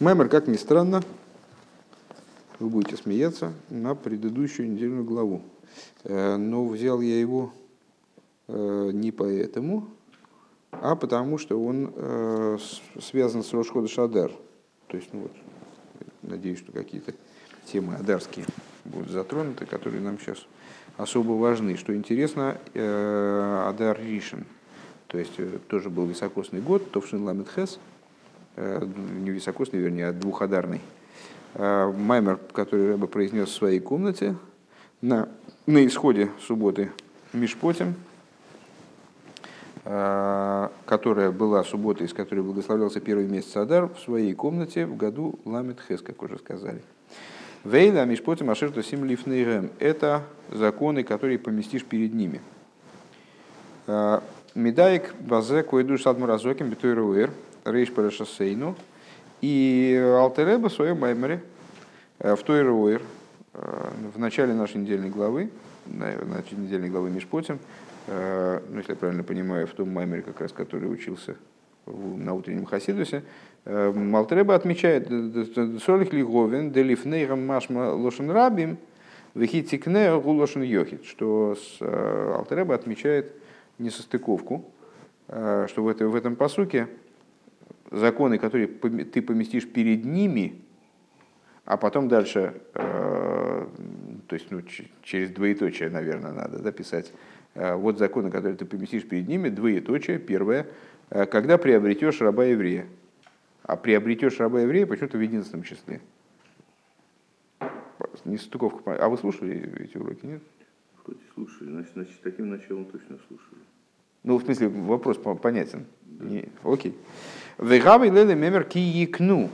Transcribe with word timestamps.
Маймер, 0.00 0.28
как 0.28 0.46
ни 0.46 0.56
странно, 0.56 1.02
вы 2.60 2.68
будете 2.68 2.96
смеяться, 2.96 3.52
на 3.68 3.96
предыдущую 3.96 4.70
недельную 4.70 5.02
главу. 5.02 5.42
Э, 6.04 6.36
но 6.36 6.64
взял 6.68 7.00
я 7.00 7.18
его 7.18 7.52
э, 8.46 8.90
не 8.92 9.10
поэтому, 9.10 9.88
а 10.70 10.94
потому 10.94 11.36
что 11.36 11.60
он 11.60 11.92
э, 11.96 12.58
связан 13.00 13.42
с 13.42 13.52
Рошхода 13.52 13.88
Шадар. 13.88 14.30
То 14.86 14.96
есть, 14.96 15.08
ну 15.12 15.22
вот, 15.22 15.32
надеюсь, 16.22 16.60
что 16.60 16.70
какие-то 16.70 17.12
темы 17.64 17.96
адарские 17.96 18.46
будут 18.84 19.10
затронуты, 19.10 19.66
которые 19.66 20.00
нам 20.00 20.20
сейчас 20.20 20.46
особо 20.96 21.32
важны. 21.32 21.76
Что 21.76 21.92
интересно, 21.92 22.56
Адар 22.72 24.00
Ришин, 24.00 24.46
то 25.08 25.18
есть 25.18 25.32
тоже 25.66 25.90
был 25.90 26.06
високосный 26.06 26.60
год, 26.60 26.88
Товшин 26.92 27.24
Ламет 27.24 27.48
Хес, 27.48 27.80
не 28.58 29.30
високосный, 29.30 29.78
вернее, 29.78 30.08
а 30.08 30.12
двухадарный. 30.12 30.80
Маймер, 31.54 32.38
который 32.52 32.88
Рэба 32.88 33.06
произнес 33.06 33.48
в 33.48 33.54
своей 33.54 33.80
комнате 33.80 34.36
на, 35.00 35.28
на 35.66 35.86
исходе 35.86 36.30
субботы 36.40 36.90
Мишпотем, 37.32 37.94
Э, 39.90 40.68
которая 40.84 41.30
была 41.30 41.64
суббота, 41.64 42.04
из 42.04 42.12
которой 42.12 42.40
благословлялся 42.40 43.00
первый 43.00 43.26
месяц 43.26 43.56
Адар, 43.56 43.88
в 43.88 43.98
своей 44.00 44.34
комнате 44.34 44.84
в 44.84 44.98
году 44.98 45.38
Ламет 45.46 45.78
Хес, 45.88 46.02
как 46.02 46.22
уже 46.22 46.36
сказали. 46.36 46.82
Вейла 47.64 48.04
Мишпоти 48.04 48.42
Машерту 48.42 48.82
Сим 48.82 49.06
Лифнейрем– 49.06 49.70
это 49.78 50.24
законы, 50.52 51.04
которые 51.04 51.38
поместишь 51.38 51.86
перед 51.86 52.12
ними. 52.12 52.42
Э, 53.86 54.20
Медаик 54.54 55.14
Базе 55.20 55.62
Койду 55.62 55.96
Шадмаразоким 55.96 56.68
Битуируэр 56.68 57.30
Рейш 57.70 57.92
Парашасейну 57.92 58.76
и 59.40 60.00
Алтереба 60.18 60.68
в 60.68 60.72
своем 60.72 61.00
маймере 61.00 61.42
э, 62.18 62.34
в 62.34 62.42
Тойруэр 62.42 63.02
в 63.54 64.18
начале 64.18 64.54
нашей 64.54 64.76
недельной 64.76 65.10
главы, 65.10 65.50
начале 65.86 66.62
недельной 66.62 66.90
главы 66.90 67.10
Мишпотим, 67.10 67.58
Э, 68.08 68.60
ну, 68.70 68.78
если 68.78 68.92
я 68.92 68.96
правильно 68.96 69.22
понимаю, 69.22 69.66
в 69.66 69.72
том 69.72 69.92
маймере, 69.92 70.22
как 70.22 70.40
раз, 70.40 70.52
который 70.52 70.90
учился 70.90 71.36
на 71.86 72.34
утреннем 72.34 72.64
Хасидусе, 72.64 73.22
э, 73.64 73.92
Малтреба 73.92 74.54
отмечает 74.54 75.08
«Солих 75.82 76.12
лиговен 76.12 76.72
делифнейрам 76.72 77.46
машма 77.46 77.92
лошен 77.92 78.30
рабим 78.30 78.78
вехитикне 79.34 80.18
гулошен 80.18 80.62
йохит», 80.62 81.04
что 81.04 81.54
э, 81.80 82.34
Алтреба 82.36 82.74
отмечает 82.74 83.32
несостыковку, 83.78 84.64
что 85.28 85.82
в, 85.82 85.88
это, 85.88 86.08
в 86.08 86.16
этом 86.16 86.34
посуке 86.34 86.88
законы, 87.90 88.38
которые 88.38 88.68
ты 88.68 89.22
поместишь 89.22 89.68
перед 89.68 90.04
ними, 90.04 90.60
а 91.64 91.76
потом 91.76 92.08
дальше, 92.08 92.62
то 92.72 93.66
есть 94.30 94.50
ну, 94.50 94.62
через 95.02 95.30
двоеточие, 95.30 95.90
наверное, 95.90 96.32
надо 96.32 96.58
записать, 96.62 97.12
Э, 97.58 97.74
вот 97.74 97.98
законы, 97.98 98.30
которые 98.30 98.56
ты 98.56 98.64
поместишь 98.64 99.06
перед 99.06 99.26
ними, 99.26 99.48
двоеточие. 99.48 100.20
Первое, 100.20 100.68
э, 101.10 101.26
когда 101.26 101.58
приобретешь 101.58 102.20
раба 102.20 102.44
еврея. 102.44 102.86
А 103.62 103.76
приобретешь 103.76 104.38
раба 104.38 104.60
еврея 104.60 104.86
почему-то 104.86 105.18
в 105.18 105.20
единственном 105.20 105.64
числе. 105.64 106.00
Не 108.24 108.38
стыковка. 108.38 108.96
А 108.96 109.08
вы 109.08 109.18
слушали 109.18 109.74
эти 109.82 109.98
уроки, 109.98 110.24
нет? 110.24 110.42
Вроде 111.04 111.20
слушали. 111.34 111.70
Значит, 111.70 111.92
значит, 111.94 112.20
таким 112.22 112.50
началом 112.50 112.84
точно 112.86 113.18
слушали. 113.26 113.60
Ну, 114.22 114.38
в 114.38 114.44
смысле, 114.44 114.68
вопрос 114.68 115.18
понятен. 115.18 115.86
Да. 116.02 116.24
Не, 116.24 116.48
окей. 116.62 116.96
Вегавы 117.58 118.08
леле 118.08 118.34
мемер 118.34 118.64
ки 118.64 118.78
якну. 118.78 119.50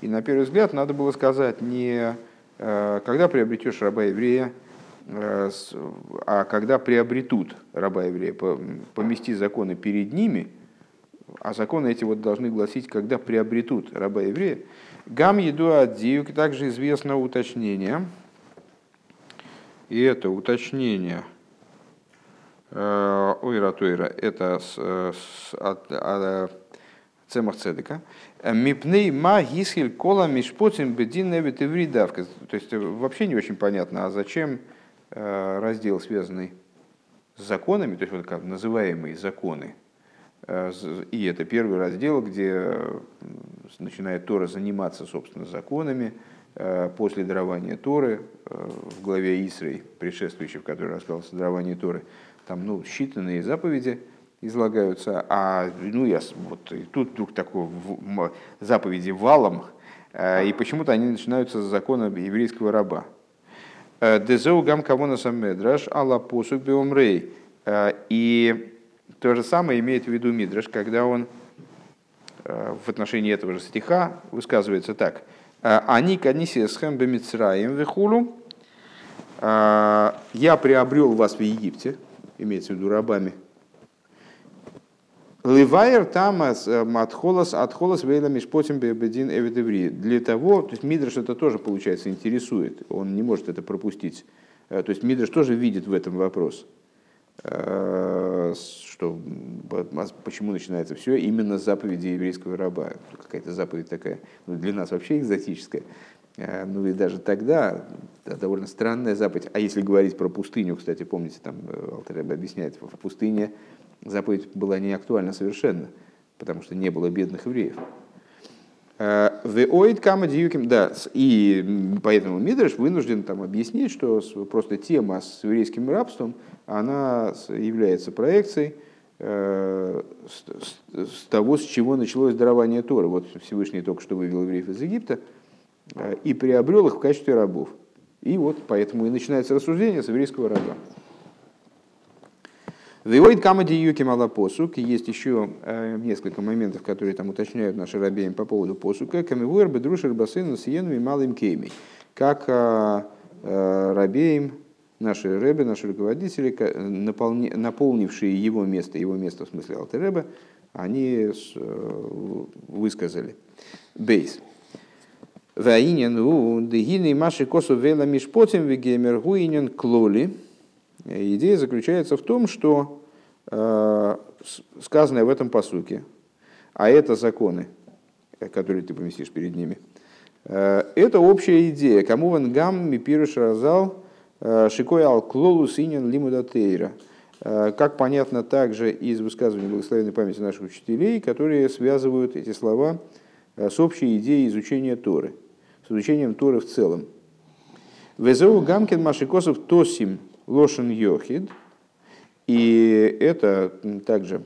И 0.00 0.08
на 0.08 0.22
первый 0.22 0.44
взгляд 0.44 0.72
надо 0.72 0.94
было 0.94 1.10
сказать 1.12 1.60
не 1.60 2.16
э, 2.58 3.00
когда 3.04 3.28
приобретешь 3.28 3.80
раба 3.80 4.04
еврея, 4.04 4.52
Э, 5.08 5.50
а 6.26 6.44
когда 6.44 6.78
приобретут 6.78 7.54
раба 7.72 8.04
еврея, 8.04 8.34
помести 8.94 9.34
законы 9.34 9.76
перед 9.76 10.12
ними, 10.12 10.48
а 11.40 11.54
законы 11.54 11.92
эти 11.92 12.02
вот 12.02 12.20
должны 12.20 12.50
гласить, 12.50 12.88
когда 12.88 13.18
приобретут 13.18 13.96
раба 13.96 14.22
еврея, 14.22 14.58
гам 15.06 15.38
еду 15.38 15.72
адзиюк, 15.72 16.32
также 16.32 16.68
известно 16.68 17.16
уточнение, 17.16 18.04
и 19.88 20.02
это 20.02 20.28
уточнение 20.28 21.22
э, 22.72 23.34
ойра 23.42 23.70
тойра, 23.70 24.06
это 24.06 24.58
с, 24.58 24.74
с, 24.76 25.54
от, 25.54 25.92
от, 25.92 26.65
цемах 27.28 27.56
цедека, 27.56 28.02
мипней 28.44 29.10
ма 29.10 29.42
гисхель 29.42 29.90
кола 29.90 30.26
мишпоцим 30.26 30.94
бедин 30.94 31.30
невит 31.30 31.58
То 31.58 32.26
есть 32.52 32.72
вообще 32.72 33.26
не 33.26 33.34
очень 33.34 33.56
понятно, 33.56 34.06
а 34.06 34.10
зачем 34.10 34.60
раздел, 35.10 36.00
связанный 36.00 36.52
с 37.36 37.42
законами, 37.42 37.96
то 37.96 38.02
есть 38.02 38.12
вот 38.12 38.26
как 38.26 38.44
называемые 38.44 39.16
законы. 39.16 39.74
И 41.10 41.24
это 41.24 41.44
первый 41.44 41.78
раздел, 41.78 42.20
где 42.20 42.78
начинает 43.78 44.26
Тора 44.26 44.46
заниматься, 44.46 45.06
собственно, 45.06 45.44
законами. 45.44 46.12
После 46.96 47.22
дарования 47.24 47.76
Торы, 47.76 48.22
в 48.46 49.02
главе 49.02 49.46
Исрей, 49.46 49.82
предшествующей, 49.98 50.60
в 50.60 50.62
которой 50.62 50.92
рассказывался 50.92 51.36
дарование 51.36 51.76
Торы, 51.76 52.02
там 52.46 52.64
ну, 52.64 52.80
считанные 52.80 53.42
заповеди 53.42 54.00
излагаются, 54.46 55.24
а 55.28 55.70
ну, 55.80 56.06
я, 56.06 56.20
вот, 56.48 56.72
и 56.72 56.84
тут 56.84 57.12
вдруг 57.12 57.34
такой 57.34 57.68
заповеди 58.60 59.10
валом, 59.10 59.64
и 60.14 60.54
почему-то 60.56 60.92
они 60.92 61.06
начинаются 61.06 61.62
с 61.62 61.66
закона 61.66 62.04
еврейского 62.04 62.72
раба. 62.72 63.04
Э, 63.98 64.20
Дезеу 64.20 64.62
гам 64.62 64.82
кавона 64.82 65.16
самедраш 65.16 65.88
алла 65.90 66.18
посук 66.18 66.62
биомрей. 66.62 67.32
Э, 67.64 67.92
и 68.10 68.74
то 69.20 69.34
же 69.34 69.42
самое 69.42 69.80
имеет 69.80 70.04
в 70.04 70.08
виду 70.08 70.32
Мидраш, 70.32 70.68
когда 70.68 71.06
он 71.06 71.26
э, 72.44 72.76
в 72.84 72.88
отношении 72.88 73.32
этого 73.32 73.54
же 73.54 73.60
стиха 73.60 74.20
высказывается 74.32 74.94
так. 74.94 75.22
Они 75.62 76.16
каниси 76.18 76.66
схэм 76.66 76.96
бемицраем 76.96 77.74
вехулу. 77.74 78.36
Я 79.40 80.12
приобрел 80.62 81.12
вас 81.12 81.34
в 81.34 81.40
Египте, 81.40 81.96
имеется 82.38 82.72
в 82.72 82.76
виду 82.76 82.88
рабами, 82.88 83.32
Ливайер 85.46 86.06
там 86.06 86.42
отхолос, 86.42 87.54
отхолос 87.54 88.02
вейла 88.02 88.26
мишпотим 88.26 88.78
бедин 88.78 89.30
эвидеври. 89.30 89.90
Для 89.90 90.18
того, 90.18 90.62
то 90.62 90.72
есть 90.72 90.82
Мидраш 90.82 91.16
это 91.18 91.36
тоже, 91.36 91.60
получается, 91.60 92.10
интересует. 92.10 92.82
Он 92.88 93.14
не 93.14 93.22
может 93.22 93.48
это 93.48 93.62
пропустить. 93.62 94.24
Э, 94.70 94.82
то 94.82 94.90
есть 94.90 95.04
Мидраш 95.04 95.30
тоже 95.30 95.54
видит 95.54 95.86
в 95.86 95.92
этом 95.92 96.16
вопрос. 96.16 96.66
Э, 97.44 98.54
что, 98.56 99.20
почему 100.24 100.50
начинается 100.50 100.96
все 100.96 101.14
именно 101.14 101.58
с 101.58 101.64
заповеди 101.64 102.08
еврейского 102.08 102.56
раба. 102.56 102.94
Какая-то 103.22 103.52
заповедь 103.52 103.88
такая, 103.88 104.18
ну, 104.46 104.56
для 104.56 104.72
нас 104.72 104.90
вообще 104.90 105.18
экзотическая. 105.18 105.82
Э, 106.38 106.64
ну 106.64 106.84
и 106.86 106.92
даже 106.92 107.20
тогда 107.20 107.84
довольно 108.24 108.66
странная 108.66 109.14
заповедь. 109.14 109.48
А 109.52 109.60
если 109.60 109.80
говорить 109.80 110.16
про 110.16 110.28
пустыню, 110.28 110.74
кстати, 110.74 111.04
помните, 111.04 111.38
там 111.40 111.54
Алтареб 111.92 112.32
объясняет, 112.32 112.80
в 112.80 112.96
пустыне 112.96 113.52
заповедь 114.04 114.48
была 114.54 114.78
не 114.78 114.92
актуальна 114.92 115.32
совершенно, 115.32 115.88
потому 116.38 116.62
что 116.62 116.74
не 116.74 116.90
было 116.90 117.10
бедных 117.10 117.46
евреев. 117.46 117.76
Веоид 118.98 120.00
кама 120.00 120.26
да, 120.26 120.92
и 121.12 121.92
поэтому 122.02 122.38
Мидраш 122.38 122.78
вынужден 122.78 123.24
там 123.24 123.42
объяснить, 123.42 123.92
что 123.92 124.22
просто 124.50 124.78
тема 124.78 125.20
с 125.20 125.44
еврейским 125.44 125.90
рабством, 125.90 126.34
она 126.64 127.34
является 127.48 128.10
проекцией 128.10 128.74
э, 129.18 130.02
с 130.94 131.26
того, 131.28 131.58
с 131.58 131.62
чего 131.62 131.96
началось 131.96 132.34
дарование 132.34 132.82
Торы. 132.82 133.06
Вот 133.06 133.26
Всевышний 133.42 133.82
только 133.82 134.02
что 134.02 134.16
вывел 134.16 134.42
евреев 134.42 134.68
из 134.70 134.80
Египта 134.80 135.20
э, 135.94 136.16
и 136.24 136.34
приобрел 136.34 136.86
их 136.88 136.96
в 136.96 136.98
качестве 136.98 137.34
рабов. 137.34 137.68
И 138.22 138.36
вот 138.38 138.56
поэтому 138.66 139.06
и 139.06 139.10
начинается 139.10 139.54
рассуждение 139.54 140.02
с 140.02 140.08
еврейского 140.08 140.48
раба. 140.48 140.74
Вивоид 143.06 143.40
камади 143.40 143.72
юки 143.72 144.02
мала 144.02 144.26
посук. 144.26 144.78
Есть 144.78 145.06
еще 145.06 145.48
э, 145.62 145.96
несколько 145.96 146.42
моментов, 146.42 146.82
которые 146.82 147.14
там 147.14 147.28
уточняют 147.28 147.76
наши 147.76 148.00
рабеем 148.00 148.34
по 148.34 148.44
поводу 148.44 148.74
посука. 148.74 149.22
Камивуэр 149.22 149.68
бедрушер 149.68 150.12
басейну 150.12 150.56
сиену 150.56 150.92
и 150.92 150.98
малым 150.98 151.36
кеймей. 151.36 151.72
Как 152.14 152.46
э, 152.48 153.02
э, 153.44 153.92
рабеем 153.92 154.54
наши 154.98 155.38
рэбы, 155.38 155.64
наши 155.64 155.86
руководители, 155.86 156.50
наполни, 156.74 157.50
наполнившие 157.50 158.34
его 158.34 158.64
место, 158.64 158.98
его 158.98 159.14
место 159.14 159.46
в 159.46 159.50
смысле 159.50 159.76
Алтереба, 159.76 160.26
они 160.72 161.30
высказали. 162.66 163.36
Бейс. 163.94 164.40
Ваинен 165.54 166.18
у 166.18 166.60
дегины 166.60 167.14
маши 167.14 167.46
косу 167.46 167.76
клоли. 169.68 170.34
Идея 171.04 171.56
заключается 171.56 172.16
в 172.16 172.22
том, 172.22 172.48
что 172.48 172.95
сказанное 173.48 175.24
в 175.24 175.28
этом 175.28 175.50
посуке, 175.50 176.04
а 176.74 176.90
это 176.90 177.14
законы, 177.14 177.68
который 178.52 178.82
ты 178.82 178.92
поместишь 178.92 179.30
перед 179.30 179.54
ними. 179.54 179.78
Это 180.44 181.20
общая 181.20 181.70
идея. 181.70 182.02
Кому 182.02 182.30
ван 182.30 182.52
гам 182.52 182.90
ми 182.90 182.98
пируш 182.98 183.36
разал 183.36 184.04
шикой 184.40 185.02
ал 185.02 185.22
клолу 185.22 185.66
синен 185.68 186.10
лимудатейра. 186.10 186.92
Как 187.40 187.96
понятно 187.96 188.42
также 188.42 188.90
из 188.90 189.20
высказываний 189.20 189.68
благословенной 189.68 190.12
памяти 190.12 190.40
наших 190.40 190.62
учителей, 190.62 191.20
которые 191.20 191.68
связывают 191.68 192.34
эти 192.34 192.52
слова 192.52 192.98
с 193.56 193.78
общей 193.78 194.16
идеей 194.18 194.48
изучения 194.48 194.96
Торы, 194.96 195.34
с 195.86 195.90
изучением 195.90 196.34
Торы 196.34 196.60
в 196.60 196.66
целом. 196.66 197.04
Везеу 198.18 198.60
гамкин 198.60 199.02
машикосов 199.02 199.58
тосим 199.58 200.18
лошен 200.46 200.90
йохид. 200.90 201.50
И 202.46 203.16
это 203.20 203.72
также 204.06 204.42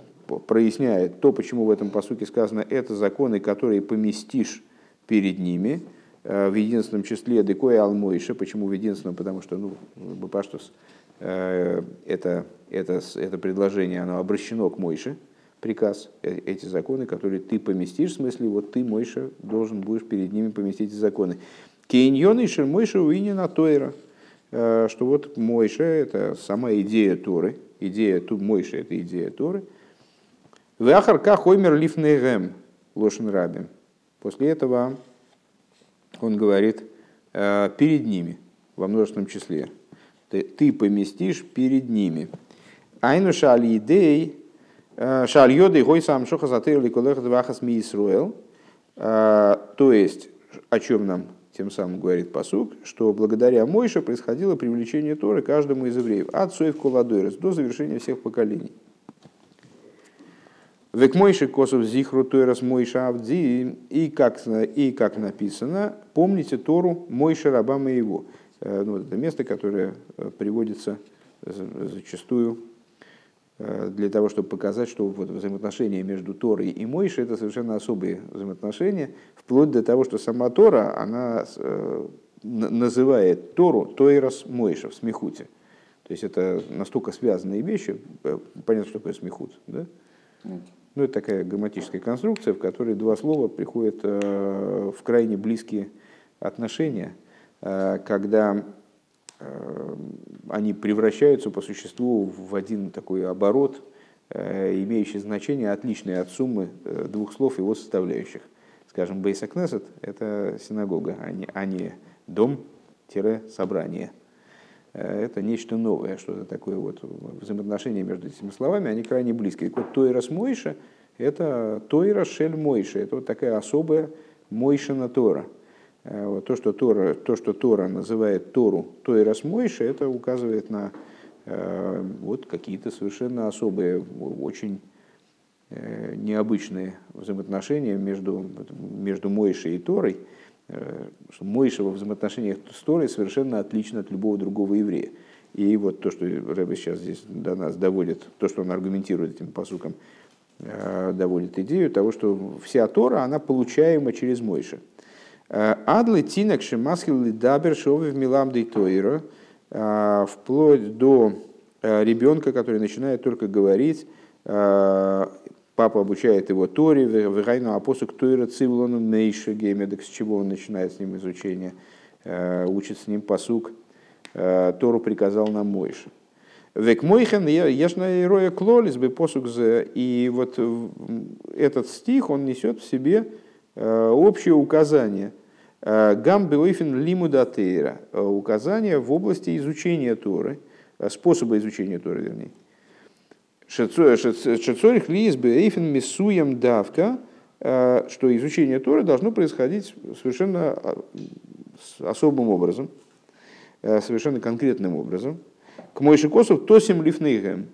проясняет 0.47 1.21
то, 1.21 1.33
почему 1.33 1.65
в 1.65 1.71
этом 1.71 1.91
посуке 1.91 2.25
сказано, 2.25 2.65
это 2.69 2.95
законы, 2.95 3.41
которые 3.41 3.83
поместишь 3.83 4.63
перед 5.07 5.39
ними 5.39 5.83
э, 6.23 6.49
в 6.49 6.55
единственном 6.55 7.03
числе 7.03 7.43
декоя 7.43 7.83
алмойша. 7.83 8.35
Почему 8.35 8.67
в 8.69 8.73
единственном? 8.73 9.17
Потому 9.17 9.43
что, 9.43 9.57
ну, 9.57 9.73
Бапаштус, 9.97 10.73
э, 11.19 11.83
это, 12.07 12.47
это, 12.71 13.01
это 13.17 13.39
предложение, 13.39 14.03
оно 14.03 14.19
обращено 14.19 14.71
к 14.71 14.79
Мойше, 14.79 15.17
приказ, 15.61 16.11
э, 16.23 16.39
эти 16.47 16.67
законы, 16.67 17.07
которые 17.07 17.41
ты 17.41 17.59
поместишь, 17.59 18.13
в 18.13 18.17
смысле, 18.17 18.49
вот 18.49 18.73
ты, 18.73 18.85
Мойша, 18.85 19.31
должен 19.41 19.81
будешь 19.81 20.05
перед 20.05 20.33
ними 20.33 20.51
поместить 20.51 20.91
эти 20.91 20.97
законы. 20.97 21.39
Кейньон 21.89 22.39
и 22.39 22.47
Шермойша 22.47 23.01
уинина 23.01 23.49
Тойра, 23.49 23.93
что 24.53 24.89
вот 25.01 25.37
Мойша– 25.37 25.83
это 25.85 26.37
сама 26.37 26.73
идея 26.75 27.17
Торы, 27.17 27.57
идея 27.81 28.21
тут 28.21 28.41
Мойша– 28.41 28.77
это 28.79 28.99
идея 29.01 29.31
Торы. 29.31 29.65
Вахарка 30.79 31.37
хоймер 31.37 31.75
лифнегем 31.75 32.55
лошен 32.95 33.29
рабим. 33.29 33.69
После 34.21 34.49
этого 34.49 34.97
он 36.21 36.37
говорит 36.37 36.85
перед 37.33 38.07
ними, 38.07 38.39
во 38.77 38.89
множественном 38.89 39.27
числе. 39.27 39.71
Ты, 40.29 40.73
поместишь 40.73 41.45
перед 41.45 41.89
ними. 41.89 42.29
Айну 43.01 43.33
шали 43.33 43.77
идей, 43.77 44.37
шаль 44.97 45.53
йоды 45.53 45.83
гой 45.85 46.03
сам 46.03 46.27
шоха 46.27 46.47
затырли 46.47 46.89
колех 46.89 47.23
двахас 47.23 47.63
ми 47.63 47.79
Исруэл. 47.81 48.37
То 48.97 49.93
есть, 49.93 50.29
о 50.69 50.79
чем 50.79 51.07
нам 51.07 51.27
тем 51.61 51.71
самым 51.71 52.01
говорит 52.01 52.33
посук, 52.33 52.73
что 52.85 53.13
благодаря 53.13 53.67
Мойше 53.67 54.01
происходило 54.01 54.57
привлечение 54.57 55.15
Торы 55.15 55.43
каждому 55.43 55.85
из 55.85 55.95
евреев 55.95 56.31
от 56.33 56.55
Соев 56.55 56.79
Коладойрес 56.79 57.35
до 57.35 57.53
завершения 57.53 57.99
всех 57.99 58.23
поколений. 58.23 58.73
Век 60.95 61.15
Мойше 61.15 61.49
косов 61.49 61.85
зихру 61.85 62.25
Тойрас 62.25 62.63
Мойше 62.63 62.97
Авди, 62.97 63.77
и 63.91 64.09
как, 64.09 64.41
и 64.47 64.91
как 64.93 65.19
написано, 65.19 65.97
помните 66.15 66.57
Тору 66.57 67.05
Мойше 67.11 67.51
раба 67.51 67.77
моего. 67.77 68.25
Э, 68.63 68.83
ну, 68.83 68.97
это 68.97 69.17
место, 69.17 69.45
которое 69.45 69.97
э, 70.17 70.31
приводится 70.31 70.97
зачастую 71.43 72.57
Э, 72.57 72.70
для 73.61 74.09
того, 74.09 74.29
чтобы 74.29 74.49
показать, 74.49 74.89
что 74.89 75.07
вот 75.07 75.29
взаимоотношения 75.29 76.03
между 76.03 76.33
Торой 76.33 76.69
и 76.69 76.87
Мойшей 76.87 77.25
это 77.25 77.37
совершенно 77.37 77.75
особые 77.77 78.21
взаимоотношения, 78.31 79.11
вплоть 79.35 79.71
до 79.71 79.83
того, 79.83 80.05
что 80.05 80.17
сама 80.19 80.49
Тора, 80.51 80.97
она 80.97 81.45
э, 81.57 82.09
называет 82.43 83.55
Тору 83.55 83.85
Тойрос 83.87 84.47
Мойша 84.47 84.89
в 84.89 84.95
смехуте. 84.95 85.45
То 86.05 86.13
есть 86.13 86.25
это 86.25 86.63
настолько 86.71 87.13
связанные 87.13 87.61
вещи, 87.61 88.01
э, 88.25 88.39
понятно, 88.65 88.89
что 88.89 88.99
такое 88.99 89.13
смехут, 89.13 89.61
да? 89.67 89.87
Ну, 90.95 91.05
это 91.05 91.13
такая 91.13 91.45
грамматическая 91.45 92.01
конструкция, 92.01 92.55
в 92.55 92.59
которой 92.59 92.95
два 92.95 93.15
слова 93.15 93.47
приходят 93.47 94.03
в 94.03 94.97
крайне 95.05 95.37
близкие 95.37 95.89
отношения, 96.41 97.15
когда 97.61 98.55
Э, 98.55 98.63
они 100.49 100.75
превращаются 100.75 101.51
по 101.51 101.61
существу 101.61 102.25
в 102.25 102.55
один 102.55 102.91
такой 102.91 103.27
оборот, 103.27 103.83
э, 104.31 104.75
имеющий 104.83 105.19
значение 105.19 105.73
отличное 105.73 106.21
от 106.21 106.31
суммы 106.31 106.71
э, 106.85 107.07
двух 107.09 107.33
слов 107.33 107.59
его 107.59 107.75
составляющих. 107.75 108.43
Скажем, 108.89 109.23
Бейсакнесет– 109.23 109.85
это 110.03 110.59
синагога, 110.61 111.17
а 111.21 111.31
не, 111.31 111.49
а 111.55 111.65
не 111.65 111.95
дом-собрание. 112.27 114.11
Это 114.93 115.41
нечто 115.41 115.77
новое, 115.77 116.17
что-то 116.17 116.45
такое 116.45 116.75
вот 116.75 116.99
взаимоотношения 117.03 118.03
между 118.03 118.27
этими 118.27 118.51
словами, 118.51 118.91
они 118.91 119.05
крайне 119.05 119.33
близкие. 119.33 119.71
Вот, 119.71 119.93
Тойрас 119.93 120.31
Мойша– 120.31 120.77
это 121.19 121.81
Тойра 121.89 122.25
Шель 122.25 122.57
Мойша, 122.57 122.99
это 122.99 123.15
вот 123.17 123.27
такая 123.27 123.57
особая 123.57 124.11
Мойшина 124.51 125.09
Тора– 125.09 125.47
Э, 125.60 125.60
вот 126.05 126.47
то, 126.47 126.57
что 126.57 126.73
Тора, 126.73 127.15
то, 127.15 127.37
что 127.37 127.53
Тора 127.53 127.89
называет 127.89 128.53
Тору 128.53 128.89
той 129.03 129.27
Мойши, 129.45 129.85
это 129.85 130.09
указывает 130.09 130.71
на 130.71 130.93
э, 131.45 132.03
вот 132.23 132.47
какие-то 132.47 132.91
совершенно 132.91 133.49
особые, 133.49 134.03
очень 134.41 134.81
э, 135.69 136.15
необычные 136.17 136.99
взаимоотношения 137.13 137.97
между, 137.97 138.47
между 138.81 139.29
Мойшей 139.29 139.77
и 139.77 139.79
Торой. 139.79 140.17
Что 141.31 141.45
Мойша 141.45 141.83
во 141.83 141.91
взаимоотношениях 141.91 142.59
с 142.73 142.81
Торой 142.85 143.09
совершенно 143.09 143.59
отлично 143.59 144.01
от 144.01 144.13
любого 144.13 144.39
другого 144.39 144.75
еврея. 144.75 145.09
И 145.53 145.77
вот 145.77 145.99
то, 145.99 146.13
что 146.13 146.25
Рэбе 146.25 146.77
сейчас 146.77 147.01
здесь 147.01 147.25
до 147.27 147.57
нас 147.57 147.75
доводит, 147.75 148.25
то, 148.39 148.47
что 148.47 148.63
он 148.63 148.71
аргументирует 148.71 149.35
этим 149.35 149.49
посуком, 149.49 149.95
доводит 150.61 151.59
идею 151.59 151.91
того, 151.91 152.13
что 152.13 152.61
вся 152.63 152.87
Тора, 152.87 153.23
она 153.23 153.41
получаема 153.41 154.13
через 154.13 154.41
Мойша. 154.41 154.79
Адлы 155.51 156.23
тинок 156.23 156.63
шемасхил 156.63 157.25
дабер 157.33 157.75
шовы 157.75 158.13
в 158.13 158.17
милам 158.17 158.53
дейтойра, 158.53 159.21
а, 159.73 160.27
вплоть 160.27 160.97
до 160.97 161.33
а, 161.83 162.05
ребенка, 162.05 162.53
который 162.53 162.81
начинает 162.81 163.23
только 163.23 163.49
говорить, 163.49 164.07
папа 164.45 165.41
обучает 165.77 166.51
его 166.51 166.67
Торе, 166.67 167.05
вегайну 167.05 167.75
апосук 167.75 168.17
Тойра 168.17 168.47
цивлону 168.47 169.01
мейша 169.01 169.53
геймедек, 169.53 170.03
с 170.03 170.07
чего 170.07 170.37
он 170.37 170.49
начинает 170.49 170.93
с 170.93 171.01
ним 171.01 171.17
изучение, 171.17 171.75
учит 172.25 172.99
с 172.99 173.07
ним 173.07 173.21
посук, 173.21 173.73
Тору 174.33 175.01
приказал 175.01 175.49
нам 175.49 175.67
Мойша. 175.67 176.09
Век 176.75 177.03
мойхен 177.03 177.47
яшна 177.47 178.27
роя 178.29 178.51
клолис 178.51 178.97
бы 178.97 179.11
посук 179.11 179.47
И 179.59 180.31
вот 180.33 180.59
этот 181.55 181.89
стих, 181.89 182.31
он 182.31 182.45
несет 182.45 182.81
в 182.81 182.85
себе 182.89 183.27
общее 183.75 184.55
указание– 184.55 185.33
Э, 185.40 185.40
Гамбе 185.83 186.59
ойфен 186.59 187.03
лимудатейра. 187.03 188.01
Э, 188.13 188.21
в 188.21 189.13
области 189.13 189.57
изучения 189.57 190.15
Торы, 190.15 190.61
э, 190.99 191.09
способа 191.09 191.57
изучения 191.59 191.99
Торы, 191.99 192.23
вернее. 192.23 192.51
Шецорих 193.67 195.09
лизбе 195.09 195.61
эйфен 195.61 195.85
мисуем 195.85 196.59
давка, 196.59 197.21
что 197.61 198.37
изучение 198.37 198.81
Торы 198.81 199.05
должно 199.05 199.31
происходить 199.31 199.95
совершенно 200.21 200.77
особым 202.01 202.49
образом, 202.49 202.91
совершенно 203.81 204.41
конкретным 204.41 204.97
образом. 204.97 205.39
К 205.95 206.01
Мойши 206.01 206.29
Косов 206.29 206.67
тосим 206.67 207.03
лифнейгем, 207.03 207.69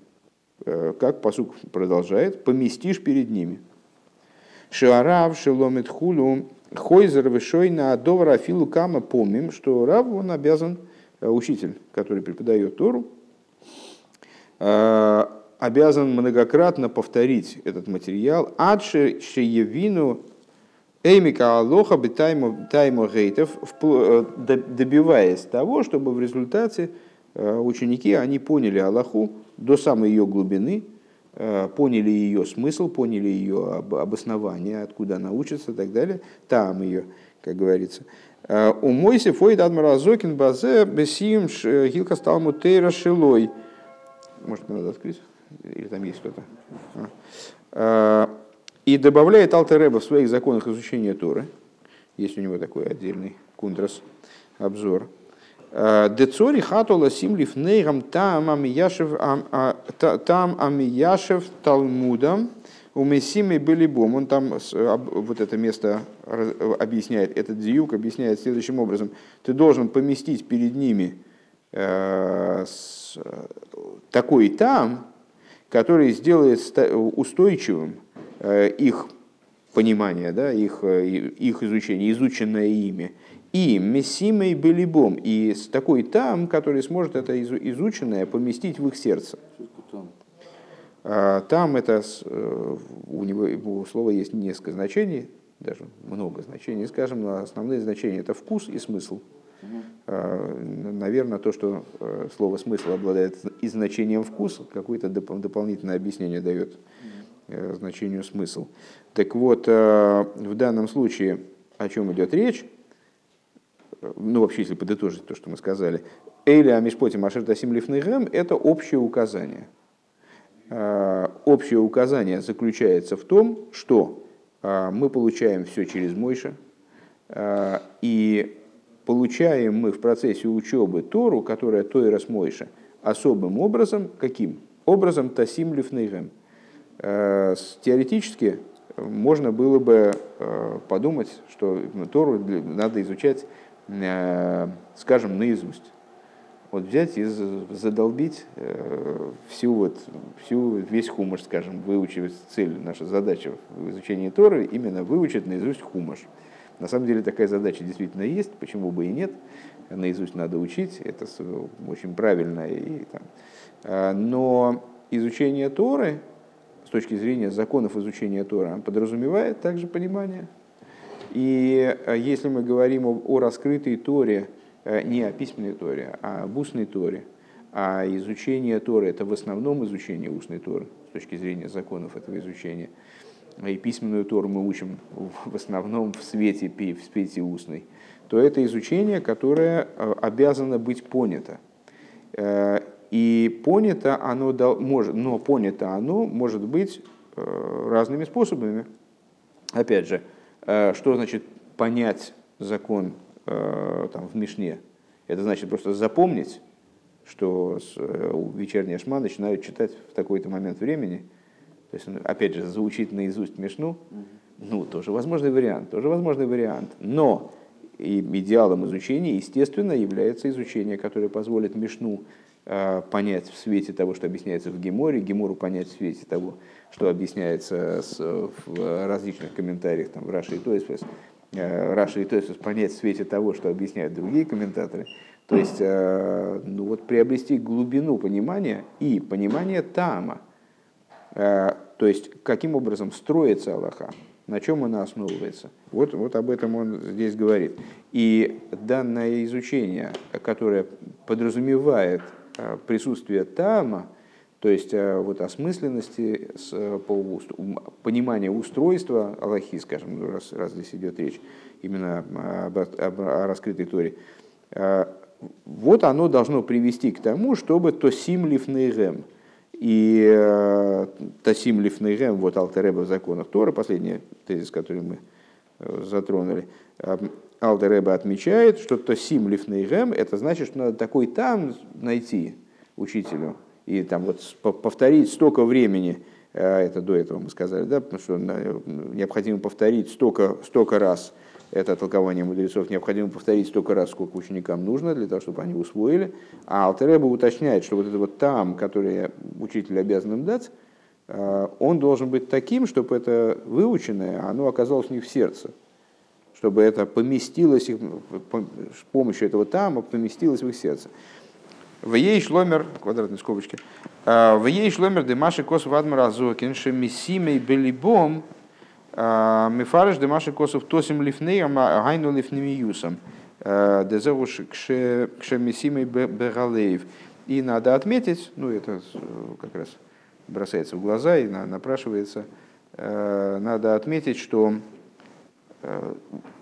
как 0.67 1.23
посук 1.23 1.57
продолжает, 1.73 2.45
поместишь 2.45 3.03
перед 3.03 3.31
ними. 3.31 3.59
Шиарав 4.69 5.39
шеломит 5.39 5.89
хулу 5.89 6.51
Хойзер 6.75 7.29
вышойна 7.29 7.93
адовара 7.93 8.33
афилу 8.33 8.67
кама 8.67 9.01
помним, 9.01 9.53
что 9.53 9.87
Рав, 9.87 10.07
он 10.07 10.31
обязан, 10.31 10.79
э, 11.21 11.29
учитель, 11.29 11.79
который 11.93 12.23
преподает 12.23 12.77
Тору, 12.77 13.07
э, 14.59 15.25
обязан 15.59 16.11
многократно 16.11 16.89
повторить 16.89 17.59
этот 17.65 17.87
материал. 17.87 18.53
Адше 18.59 19.21
шеевину 19.21 20.23
эймика 21.03 21.59
алоха 21.59 21.97
таймо 21.97 23.07
гейтов, 23.07 23.51
э, 23.83 24.25
добиваясь 24.37 25.43
того, 25.43 25.83
чтобы 25.83 26.13
в 26.13 26.21
результате 26.21 26.91
ученики 27.35 28.15
они 28.15 28.39
поняли 28.39 28.79
Аллаху 28.79 29.31
до 29.59 29.77
самой 29.77 30.09
ее 30.09 30.27
глубины, 30.27 30.85
поняли 31.77 32.11
ее 32.11 32.47
смысл, 32.47 32.89
поняли 32.89 33.29
ее 33.29 33.85
обоснование, 33.91 34.83
откуда 34.83 35.17
она 35.17 35.33
учится 35.33 35.73
и 35.73 35.75
так 35.75 35.93
далее. 35.93 36.21
Там 36.49 36.83
ее, 36.83 37.05
как 37.43 37.57
говорится. 37.57 38.05
Э, 38.49 38.73
У 38.81 38.91
Мойси 38.91 39.33
фойд 39.33 39.61
адмаразокин 39.61 40.37
базе 40.37 40.85
бесим 40.85 41.47
гилка 41.47 42.17
стал 42.17 42.41
мутейра 42.41 42.91
шилой. 42.91 43.51
Может, 44.47 44.69
надо 44.69 44.91
открыть? 44.91 45.21
Или 45.65 45.89
там 45.89 46.05
есть 46.05 46.21
кто-то? 46.21 46.43
А. 46.95 48.29
Э, 48.29 48.35
и 48.85 48.99
добавляет 48.99 49.53
Алтереба 49.53 49.99
в 49.99 50.05
своих 50.05 50.29
законах 50.29 50.69
изучения 50.69 51.13
Торы. 51.13 51.47
Есть 52.17 52.39
у 52.39 52.41
него 52.41 52.57
такой 52.57 52.87
отдельный 52.87 53.37
кундрас, 53.57 54.01
обзор. 54.59 55.09
Децори 55.77 56.61
хатула 56.63 57.11
симлиф 57.11 57.55
нейгам 57.55 58.01
там 58.01 58.49
амияшев 58.49 59.11
там 60.25 60.57
амияшев 60.59 61.45
талмудам 61.63 62.49
У 62.97 63.05
Мессимы 63.05 63.59
были 63.59 63.85
бом. 63.85 64.15
Он 64.15 64.27
там 64.27 64.55
вот 64.89 65.39
это 65.43 65.59
место 65.59 66.01
объясняет, 66.79 67.37
этот 67.37 67.61
диюк 67.61 67.93
объясняет 67.93 68.41
следующим 68.41 68.79
образом. 68.79 69.11
Ты 69.43 69.53
должен 69.53 69.91
поместить 69.91 70.49
перед 70.49 70.75
ними 70.75 71.19
такой 74.11 74.49
там, 74.49 75.09
который 75.69 76.13
сделает 76.13 76.59
устойчивым 76.95 77.97
их 78.43 79.09
понимание, 79.75 80.33
да, 80.33 80.51
их, 80.51 80.83
их 80.83 81.63
изучение, 81.63 82.11
изученное 82.13 82.69
ими. 82.69 83.13
И 83.57 83.79
мессимой 83.79 84.53
белибом, 84.53 85.15
и 85.15 85.55
с 85.55 85.69
такой 85.69 86.03
там, 86.03 86.47
который 86.47 86.83
сможет 86.83 87.17
это 87.17 87.43
изученное 87.43 88.27
поместить 88.27 88.79
в 88.79 88.87
их 88.87 88.97
сердце. 88.97 89.39
А, 91.03 91.41
там 91.41 91.77
это, 91.77 92.03
э, 92.27 92.77
у 93.07 93.25
него 93.25 93.45
у 93.45 93.87
слова 93.87 94.11
есть 94.11 94.35
несколько 94.35 94.73
значений, 94.73 95.31
даже 95.59 95.87
много 96.05 96.43
значений, 96.43 96.87
скажем, 96.87 97.23
но 97.23 97.37
основные 97.37 97.81
значения 97.81 98.19
это 98.19 98.35
вкус 98.35 98.69
и 98.69 98.79
смысл. 98.79 99.23
А, 100.07 100.55
Наверное, 100.61 101.39
то, 101.39 101.51
что 101.51 101.87
э, 101.99 102.29
слово 102.37 102.59
смысл 102.59 102.93
обладает 102.93 103.39
и 103.63 103.69
значением 103.69 104.23
вкус, 104.23 104.61
какое-то 104.71 105.09
дополнительное 105.09 105.97
объяснение 105.97 106.43
дает 106.43 106.77
э, 107.49 107.73
значению 107.75 108.23
смысл. 108.23 108.67
Так 109.15 109.35
вот, 109.35 109.67
в 109.67 110.55
данном 110.57 110.89
случае 110.89 111.41
о 111.79 111.89
чем 111.89 112.13
идет 112.13 112.35
речь? 112.35 112.67
Ну, 114.01 114.41
вообще, 114.41 114.63
если 114.63 114.75
подытожить 114.75 115.27
то, 115.27 115.35
что 115.35 115.51
мы 115.51 115.57
сказали, 115.57 116.05
Эйли 116.45 116.71
Амишпоти 116.71 117.17
Машер 117.17 117.45
Тасим 117.45 117.73
Лифнейгем– 117.73 118.29
это 118.33 118.55
общее 118.55 119.01
указание. 119.01 119.69
Общее 121.45 121.79
указание 121.79 122.41
заключается 122.41 123.17
в 123.17 123.25
том, 123.25 123.69
что 123.73 124.25
мы 124.63 125.11
получаем 125.11 125.65
все 125.65 125.85
через 125.87 126.15
Мойша, 126.15 126.55
и 128.03 128.59
получаем 129.05 129.77
мы 129.77 129.93
в 129.93 130.01
процессе 130.01 130.49
учебы 130.49 131.03
Тору, 131.03 131.43
которая 131.43 131.83
Тойрас 131.85 132.29
Мойша, 132.29 132.69
особым 133.03 133.59
образом, 133.61 134.11
каким? 134.19 134.61
Образом 134.85 135.31
Тасим 135.31 135.75
Лифнейгем. 135.75 136.31
Теоретически 136.99 138.59
можно 138.97 139.53
было 139.53 139.79
бы 139.79 140.13
э, 140.39 140.79
подумать, 140.89 141.29
что 141.51 141.81
Тору 142.11 142.39
надо 142.39 143.03
изучать, 143.03 143.43
э, 143.43 143.47
скажем, 144.95 145.39
наизусть. 145.39 145.93
Вот 146.73 146.85
взять 146.85 147.17
и 147.17 147.25
задолбить 147.25 148.45
э, 148.57 149.31
всю 149.49 149.73
вот, 149.73 149.99
всю, 150.45 150.77
весь 150.79 151.09
хумаш, 151.09 151.45
скажем, 151.45 151.81
выучить 151.81 152.35
цель, 152.51 152.79
наша 152.79 153.07
задача 153.07 153.53
в 153.71 153.91
изучении 153.91 154.31
Торы, 154.31 154.65
именно 154.65 155.05
выучить 155.05 155.47
наизусть 155.47 155.81
хумаш. 155.81 156.27
На 156.81 156.89
самом 156.89 157.07
деле 157.07 157.23
такая 157.23 157.47
задача 157.47 157.85
действительно 157.85 158.23
есть, 158.23 158.53
почему 158.53 158.91
бы 158.91 159.07
и 159.07 159.13
нет. 159.13 159.33
Наизусть 159.89 160.35
надо 160.35 160.59
учить, 160.59 161.01
это 161.01 161.27
очень 161.87 162.15
правильно. 162.15 162.67
И, 162.67 163.05
там. 163.85 164.29
Но 164.29 164.85
изучение 165.11 165.71
Торы, 165.71 166.21
с 166.85 166.91
точки 166.91 167.15
зрения 167.15 167.51
законов 167.51 167.97
изучения 167.97 168.45
Тора 168.45 168.83
подразумевает 168.85 169.61
также 169.61 169.87
понимание. 169.87 170.49
И 171.33 171.97
э, 172.07 172.17
если 172.19 172.49
мы 172.49 172.63
говорим 172.63 173.07
о, 173.07 173.23
о 173.25 173.41
раскрытой 173.41 173.97
Торе, 173.97 174.49
э, 174.85 175.03
не 175.03 175.23
о 175.23 175.33
письменной 175.33 175.73
Торе, 175.73 176.19
а 176.23 176.45
об 176.45 176.57
устной 176.57 176.87
Торе, 176.87 177.25
а 177.73 178.05
изучение 178.07 178.81
Торы– 178.81 179.09
это 179.09 179.25
в 179.25 179.33
основном 179.33 179.85
изучение 179.85 180.31
устной 180.31 180.59
Торы 180.59 180.87
с 181.09 181.13
точки 181.13 181.37
зрения 181.37 181.69
законов 181.69 182.17
этого 182.17 182.39
изучения. 182.39 182.91
И 183.67 183.77
письменную 183.77 184.25
Тору 184.25 184.49
мы 184.49 184.67
учим 184.67 184.99
в 185.45 185.55
основном 185.55 186.13
в 186.13 186.23
свете, 186.23 186.69
в 186.69 187.13
свете 187.13 187.43
устной, 187.43 187.85
то 188.29 188.39
это 188.39 188.65
изучение, 188.65 189.21
которое 189.21 189.89
э, 189.97 190.15
обязано 190.23 190.79
быть 190.79 191.05
понято. 191.05 191.59
И 193.11 193.63
понято 193.65 194.21
оно 194.21 194.53
может, 194.79 195.15
но 195.15 195.39
понято 195.39 195.95
оно 195.95 196.27
может 196.27 196.61
быть 196.61 197.03
разными 197.35 198.25
способами. 198.25 198.85
Опять 199.73 200.07
же, 200.07 200.23
что 200.67 201.15
значит 201.15 201.45
понять 201.77 202.35
закон 202.59 203.13
э, 203.47 204.09
там, 204.13 204.29
в 204.29 204.35
Мишне? 204.35 204.81
Это 205.27 205.43
значит 205.43 205.69
просто 205.69 205.95
запомнить, 205.95 206.61
что 207.25 207.79
вечерний 208.55 208.99
шма 208.99 209.21
начинают 209.21 209.63
читать 209.63 209.93
в 210.11 210.15
такой-то 210.15 210.49
момент 210.49 210.81
времени. 210.81 211.25
То 211.91 211.97
есть, 211.97 212.09
опять 212.25 212.55
же, 212.55 212.67
заучить 212.67 213.13
наизусть 213.13 213.59
Мишну, 213.59 213.97
ну, 214.59 214.85
тоже 214.85 215.13
возможный 215.13 215.51
вариант, 215.51 215.91
тоже 215.91 216.09
возможный 216.09 216.47
вариант. 216.47 216.93
Но 217.01 217.53
и 217.99 218.21
идеалом 218.21 218.85
изучения, 218.87 219.37
естественно, 219.37 219.93
является 219.93 220.49
изучение, 220.51 220.99
которое 220.99 221.29
позволит 221.29 221.75
Мишну 221.75 222.23
Э, 222.23 222.46
понять 222.67 223.49
в 223.49 223.57
свете 223.57 223.93
того, 223.93 224.15
что 224.15 224.27
объясняется 224.27 224.73
в 224.73 224.81
Геморе, 224.81 225.21
Гемору 225.21 225.55
понять 225.55 225.87
в 225.87 225.93
свете 225.93 226.27
того, 226.29 226.55
что 226.91 227.09
объясняется 227.09 228.03
в 228.19 229.07
различных 229.07 229.55
комментариях 229.55 230.09
там, 230.09 230.25
в 230.25 230.31
Раши 230.31 230.57
и 230.57 230.59
Тойсфес, 230.59 231.03
э, 231.53 231.95
Раши 231.95 232.23
и 232.23 232.25
Тойсфес 232.25 232.57
понять 232.57 232.91
в 232.91 232.97
свете 232.97 233.25
того, 233.25 233.55
что 233.55 233.69
объясняют 233.69 234.15
другие 234.15 234.45
комментаторы. 234.45 235.07
То 235.47 235.55
есть 235.55 235.77
э, 235.79 236.61
ну, 236.65 236.87
вот, 236.87 237.07
приобрести 237.07 237.57
глубину 237.57 238.19
понимания 238.19 238.85
и 238.99 239.21
понимание 239.21 239.83
Тама. 239.83 240.41
То 241.35 241.77
есть 242.01 242.31
каким 242.43 242.75
образом 242.77 243.13
строится 243.13 243.75
Аллаха, 243.75 244.11
на 244.47 244.59
чем 244.59 244.85
она 244.85 245.03
основывается. 245.03 245.71
Вот, 245.93 246.15
вот 246.15 246.35
об 246.35 246.49
этом 246.49 246.75
он 246.77 246.99
здесь 247.13 247.37
говорит. 247.37 247.79
И 248.13 248.59
данное 248.73 249.45
изучение, 249.45 250.13
которое 250.43 250.87
подразумевает 251.27 252.23
Э, 252.23 252.46
присутствие 252.87 253.45
тама, 253.45 254.07
то 254.61 254.69
есть 254.69 254.95
э, 254.95 255.19
вот 255.21 255.41
осмысленности, 255.41 256.51
э, 256.73 256.99
понимания 258.03 258.51
устройства 258.51 259.37
Аллахи, 259.41 259.79
скажем, 259.79 260.19
ну, 260.19 260.31
раз, 260.33 260.53
раз 260.53 260.73
здесь 260.73 260.95
идет 260.95 261.19
речь 261.19 261.41
именно 261.83 262.25
об, 262.67 262.79
об, 262.79 263.21
о 263.21 263.47
раскрытой 263.47 263.87
Торе, 263.87 264.15
вот 265.67 266.03
оно 266.03 266.29
должно 266.29 266.63
привести 266.63 267.13
к 267.13 267.21
тому, 267.21 267.55
чтобы 267.55 267.93
то 267.93 268.11
сим 268.11 268.47
лифнейгем, 268.47 269.25
и 269.75 271.07
Тасим 271.43 271.83
Лифнейгем, 271.83 272.37
вот 272.37 272.57
Алтереба 272.57 273.01
в 273.01 273.07
законах 273.07 273.49
Тора, 273.49 273.73
последний 273.73 274.21
тезис, 274.47 274.71
который 274.71 275.03
мы 275.03 275.19
затронули, 275.79 276.67
Алдереба 277.61 278.15
отмечает, 278.15 278.79
что 278.79 278.97
то 278.97 279.17
сим 279.17 279.49
лифнейгем, 279.49 280.13
это 280.13 280.37
значит, 280.37 280.69
что 280.69 280.79
надо 280.79 280.93
такой 280.95 281.27
там 281.27 281.75
найти 281.95 282.57
учителю. 282.97 283.57
И 283.87 284.03
там 284.03 284.25
вот 284.25 284.41
повторить 284.83 285.33
столько 285.33 285.65
времени, 285.65 286.25
э, 286.53 286.81
это 286.81 287.01
до 287.01 287.15
этого 287.15 287.39
мы 287.39 287.51
сказали, 287.51 287.85
да, 287.85 288.03
что 288.19 288.37
необходимо 288.37 289.59
повторить 289.59 290.11
столько, 290.11 290.57
столько 290.65 290.99
раз 290.99 291.33
это 291.71 291.97
толкование 291.97 292.45
мудрецов, 292.45 292.91
необходимо 292.91 293.29
повторить 293.29 293.69
столько 293.69 293.95
раз, 293.95 294.11
сколько 294.11 294.37
ученикам 294.37 294.85
нужно, 294.85 295.15
для 295.15 295.27
того, 295.27 295.41
чтобы 295.41 295.63
они 295.63 295.75
усвоили. 295.75 296.33
А 296.67 296.87
Алтереба 296.87 297.27
уточняет, 297.27 297.85
что 297.85 297.97
вот 297.97 298.07
это 298.07 298.19
вот 298.19 298.39
там, 298.39 298.75
которое 298.75 299.31
учитель 299.61 299.99
обязан 299.99 300.35
им 300.35 300.45
дать, 300.45 300.71
э, 301.29 301.69
он 301.79 301.99
должен 301.99 302.29
быть 302.29 302.49
таким, 302.49 302.87
чтобы 302.87 303.17
это 303.17 303.59
выученное, 303.65 304.43
оно 304.45 304.67
оказалось 304.67 305.11
у 305.11 305.15
них 305.15 305.25
в 305.25 305.29
сердце 305.29 305.71
чтобы 306.57 306.83
это 306.83 307.07
поместилось, 307.07 307.89
с 307.89 309.05
помощью 309.13 309.49
этого 309.49 309.65
тама 309.65 310.03
поместилось 310.03 310.63
в 310.63 310.69
их 310.69 310.77
сердце. 310.77 311.09
В 312.03 312.15
ей 312.15 312.41
шломер, 312.41 312.87
квадратной 313.01 313.39
скобочки, 313.39 313.79
«А, 314.25 314.57
в 314.57 314.67
ей 314.67 314.91
шломер 314.91 315.25
демаши 315.25 315.63
косов 315.63 315.93
адмар 315.93 316.21
азокин, 316.21 316.75
шемисимей 316.75 317.59
белибом, 317.59 318.43
а, 319.13 319.69
мифарыш 319.71 320.19
демаши 320.19 320.53
косов 320.53 320.85
тосим 320.85 321.23
лифнеем, 321.23 321.75
гайну 321.75 322.33
лифнемиюсом, 322.33 323.19
а, 323.61 324.05
дезевуш 324.05 324.63
кшемисимей 324.71 326.05
бегалеев. 326.05 327.03
И 327.47 327.63
надо 327.63 327.95
отметить, 327.95 328.53
ну 328.57 328.71
это 328.71 329.01
как 329.61 329.75
раз 329.75 329.89
бросается 330.49 330.97
в 330.97 331.03
глаза 331.03 331.39
и 331.39 331.47
напрашивается, 331.47 332.45
надо 332.97 333.95
отметить, 333.95 334.39
что 334.39 334.75
Э, 334.75 334.96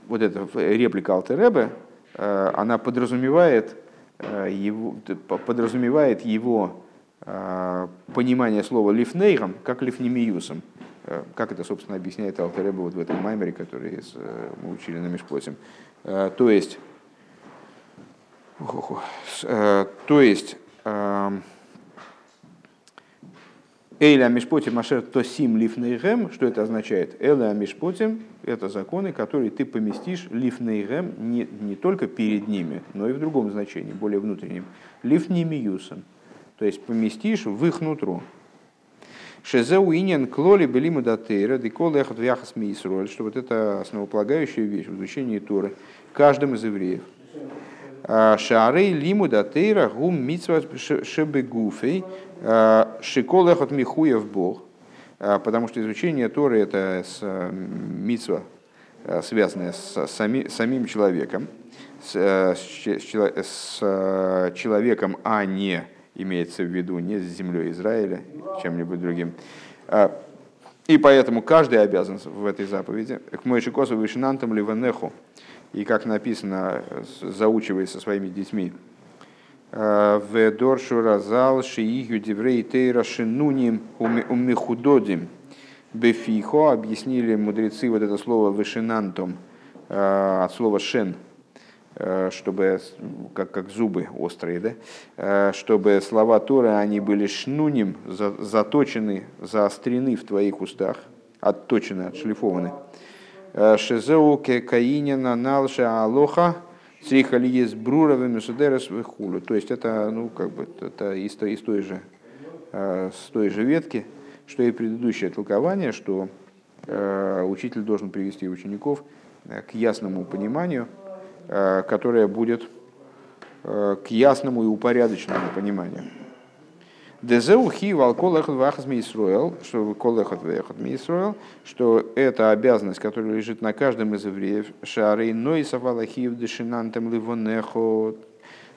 вот 0.09 0.23
эта 0.23 0.47
реплика 0.55 1.15
Алтеребе, 1.15 1.71
э, 2.15 2.51
она 2.55 2.79
подразумевает 2.79 3.77
э, 4.19 4.49
его, 4.51 4.97
подразумевает 5.47 6.23
его 6.23 6.81
понимание 8.15 8.63
слова 8.63 8.91
лифнейром 8.91 9.55
как 9.65 9.81
лифнемиюсом. 9.81 10.61
Как 11.35 11.53
это, 11.53 11.65
собственно, 11.65 11.97
объясняет 11.97 12.39
Алтереба 12.39 12.83
вот 12.83 12.93
в 12.93 12.99
этом 12.99 13.17
маймере, 13.23 13.51
который 13.51 13.99
мы 14.63 14.73
учили 14.73 14.99
на 14.99 15.07
Мешпоте. 15.07 15.55
То 16.03 16.51
есть, 16.51 16.79
то 18.59 20.21
есть, 20.21 20.59
Эйля 24.05 24.29
Мишпотим 24.29 24.75
Машер 24.75 25.01
Тосим 25.01 25.57
Лифнейгем, 25.57 26.31
что 26.31 26.45
это 26.45 26.61
означает? 26.61 27.17
Эйля 27.23 27.55
Мишпотим– 27.55 28.21
это 28.45 28.69
законы, 28.69 29.15
которые 29.15 29.51
ты 29.51 29.65
поместишь 29.65 30.27
Лифнейгем 30.31 31.15
не, 31.31 31.49
не 31.63 31.75
только 31.75 32.07
перед 32.07 32.47
ними, 32.47 32.83
но 32.93 33.09
и 33.09 33.15
в 33.15 33.19
другом 33.19 33.51
значении, 33.51 33.93
более 33.93 34.21
внутреннем. 34.21 34.67
Лифнимиюсом, 35.03 36.05
то 36.59 36.67
есть 36.67 36.83
поместишь 36.83 37.47
в 37.47 37.65
их 37.65 37.81
нутро. 37.81 38.23
Шезеу 39.43 39.91
иньян 39.95 40.27
клоли 40.27 40.67
белиму 40.67 41.01
датейра, 41.01 41.57
декол 41.57 41.97
эхот 41.97 42.19
вяхас 42.19 42.57
мисроль, 42.57 43.09
что 43.09 43.25
вот 43.25 43.37
это 43.37 43.81
основополагающая 43.81 44.65
вещь 44.65 44.87
в 44.87 44.97
изучении 44.97 45.39
Торы 45.39 45.73
каждым 46.13 46.57
из 46.57 46.65
евреев. 46.65 47.01
А, 48.07 48.37
Шары 48.37 48.91
лиму 48.91 49.29
датейра 49.29 49.89
гум 49.89 50.21
митсва 50.21 50.61
шебегуфей, 51.03 52.05
шикол 53.01 53.49
эхот 53.49 53.71
михуев 53.71 54.27
бог, 54.27 54.63
потому 55.19 55.69
что 55.69 55.81
изучение 55.81 56.29
Торы 56.29 56.61
это 56.61 57.03
с 57.07 57.23
митсва, 57.51 58.43
связанное 59.23 59.73
с 59.73 60.07
сами, 60.09 60.49
самим 60.49 60.85
человеком, 60.85 61.49
с, 62.03 62.15
с 62.15 63.79
человеком, 64.55 65.17
а 65.25 65.47
не 65.47 65.85
имеется 66.15 66.63
в 66.63 66.67
виду 66.67 66.99
не 66.99 67.19
с 67.19 67.23
землей 67.23 67.71
Израиля, 67.71 68.21
чем-нибудь 68.61 69.01
другим. 69.01 69.33
И 70.87 70.99
поэтому 70.99 71.41
каждый 71.41 71.81
обязан 71.81 72.19
в 72.19 72.45
этой 72.45 72.67
заповеди. 72.67 73.19
К 73.31 73.47
Мойшикосу 73.47 73.97
Вишнантам 73.97 74.53
Ливанеху, 74.53 75.15
и 75.75 75.85
как 75.85 76.07
написано, 76.07 76.83
заучивая 77.21 77.87
со 77.87 78.01
своими 78.01 78.29
детьми, 78.29 78.73
«А, 79.73 80.21
в 80.21 80.51
Доршу 80.53 81.03
Разал 81.03 81.63
Шиихю 81.63 82.19
Деврей 82.19 82.63
Тейра 82.63 83.03
Шинуним 83.03 83.83
Умихудодим 83.99 85.29
Бефихо 85.93 86.73
объяснили 86.73 87.35
мудрецы 87.35 87.91
вот 87.91 88.03
это 88.03 88.17
слово 88.17 88.57
Вишинантом 88.57 89.37
а, 89.89 90.45
от 90.45 90.53
слова 90.53 90.79
Шен, 90.79 91.17
Э, 91.97 92.31
чтобы, 92.33 92.81
как, 93.35 93.53
как 93.53 93.71
зубы 93.71 94.09
острые, 94.19 94.59
да? 94.59 94.73
Э, 95.17 95.53
чтобы 95.55 96.01
слова 96.01 96.41
Торы, 96.41 96.71
они 96.71 96.99
были 96.99 97.29
шнуним, 97.29 97.97
заточены, 98.09 99.25
заострены 99.41 100.17
в 100.17 100.25
твоих 100.25 100.61
устах, 100.61 100.97
отточены, 101.39 102.03
отшлифованы. 102.03 102.73
Э, 103.55 103.77
Шезеу 103.79 104.37
каинина 104.37 105.35
налша 105.35 106.03
алоха 106.05 106.57
црихали 107.03 107.49
есть 107.49 107.75
бруровыми 107.75 108.39
судерес 108.41 108.89
хулю. 109.05 109.41
То 109.41 109.55
есть 109.55 109.71
это, 109.71 110.11
ну, 110.11 110.29
как 110.29 110.51
бы, 110.51 110.69
это 110.81 111.15
из, 111.15 111.41
из 111.41 111.61
той 111.61 111.81
же, 111.81 112.01
с 112.73 113.31
той 113.33 113.49
же 113.51 113.63
ветки, 113.63 114.07
что 114.47 114.63
и 114.63 114.71
предыдущее 114.71 115.31
толкование, 115.31 115.93
что 115.93 116.29
учитель 116.87 117.83
должен 117.83 118.11
привести 118.11 118.49
учеников 118.49 119.03
к 119.47 119.75
ясному 119.75 120.25
пониманию– 120.25 120.89
Э, 121.47 121.83
которая 121.83 122.27
будет 122.27 122.63
э, 123.65 123.97
к 124.03 124.07
ясному 124.09 124.65
и 124.65 124.67
упорядоченному 124.67 125.51
пониманию. 125.55 126.05
Дезеу 127.25 127.71
хи 127.71 127.93
валкол 127.95 128.37
эхот 128.37 128.57
вахас 128.57 128.87
мисруэл, 128.87 129.55
что 129.63 129.95
кол 129.95 130.21
эхот 130.21 130.43
вехот 130.45 130.79
мисруэл, 130.79 131.37
что 131.65 132.13
это 132.17 132.51
обязанность, 132.51 133.01
которая 133.01 133.33
лежит 133.33 133.63
на 133.63 133.73
каждом 133.73 134.15
из 134.15 134.25
евреев. 134.25 134.67
Шары 134.83 135.33
ной 135.33 135.65
савалахив 135.65 136.37
дешинантем 136.37 137.13
ливонехот, 137.13 138.19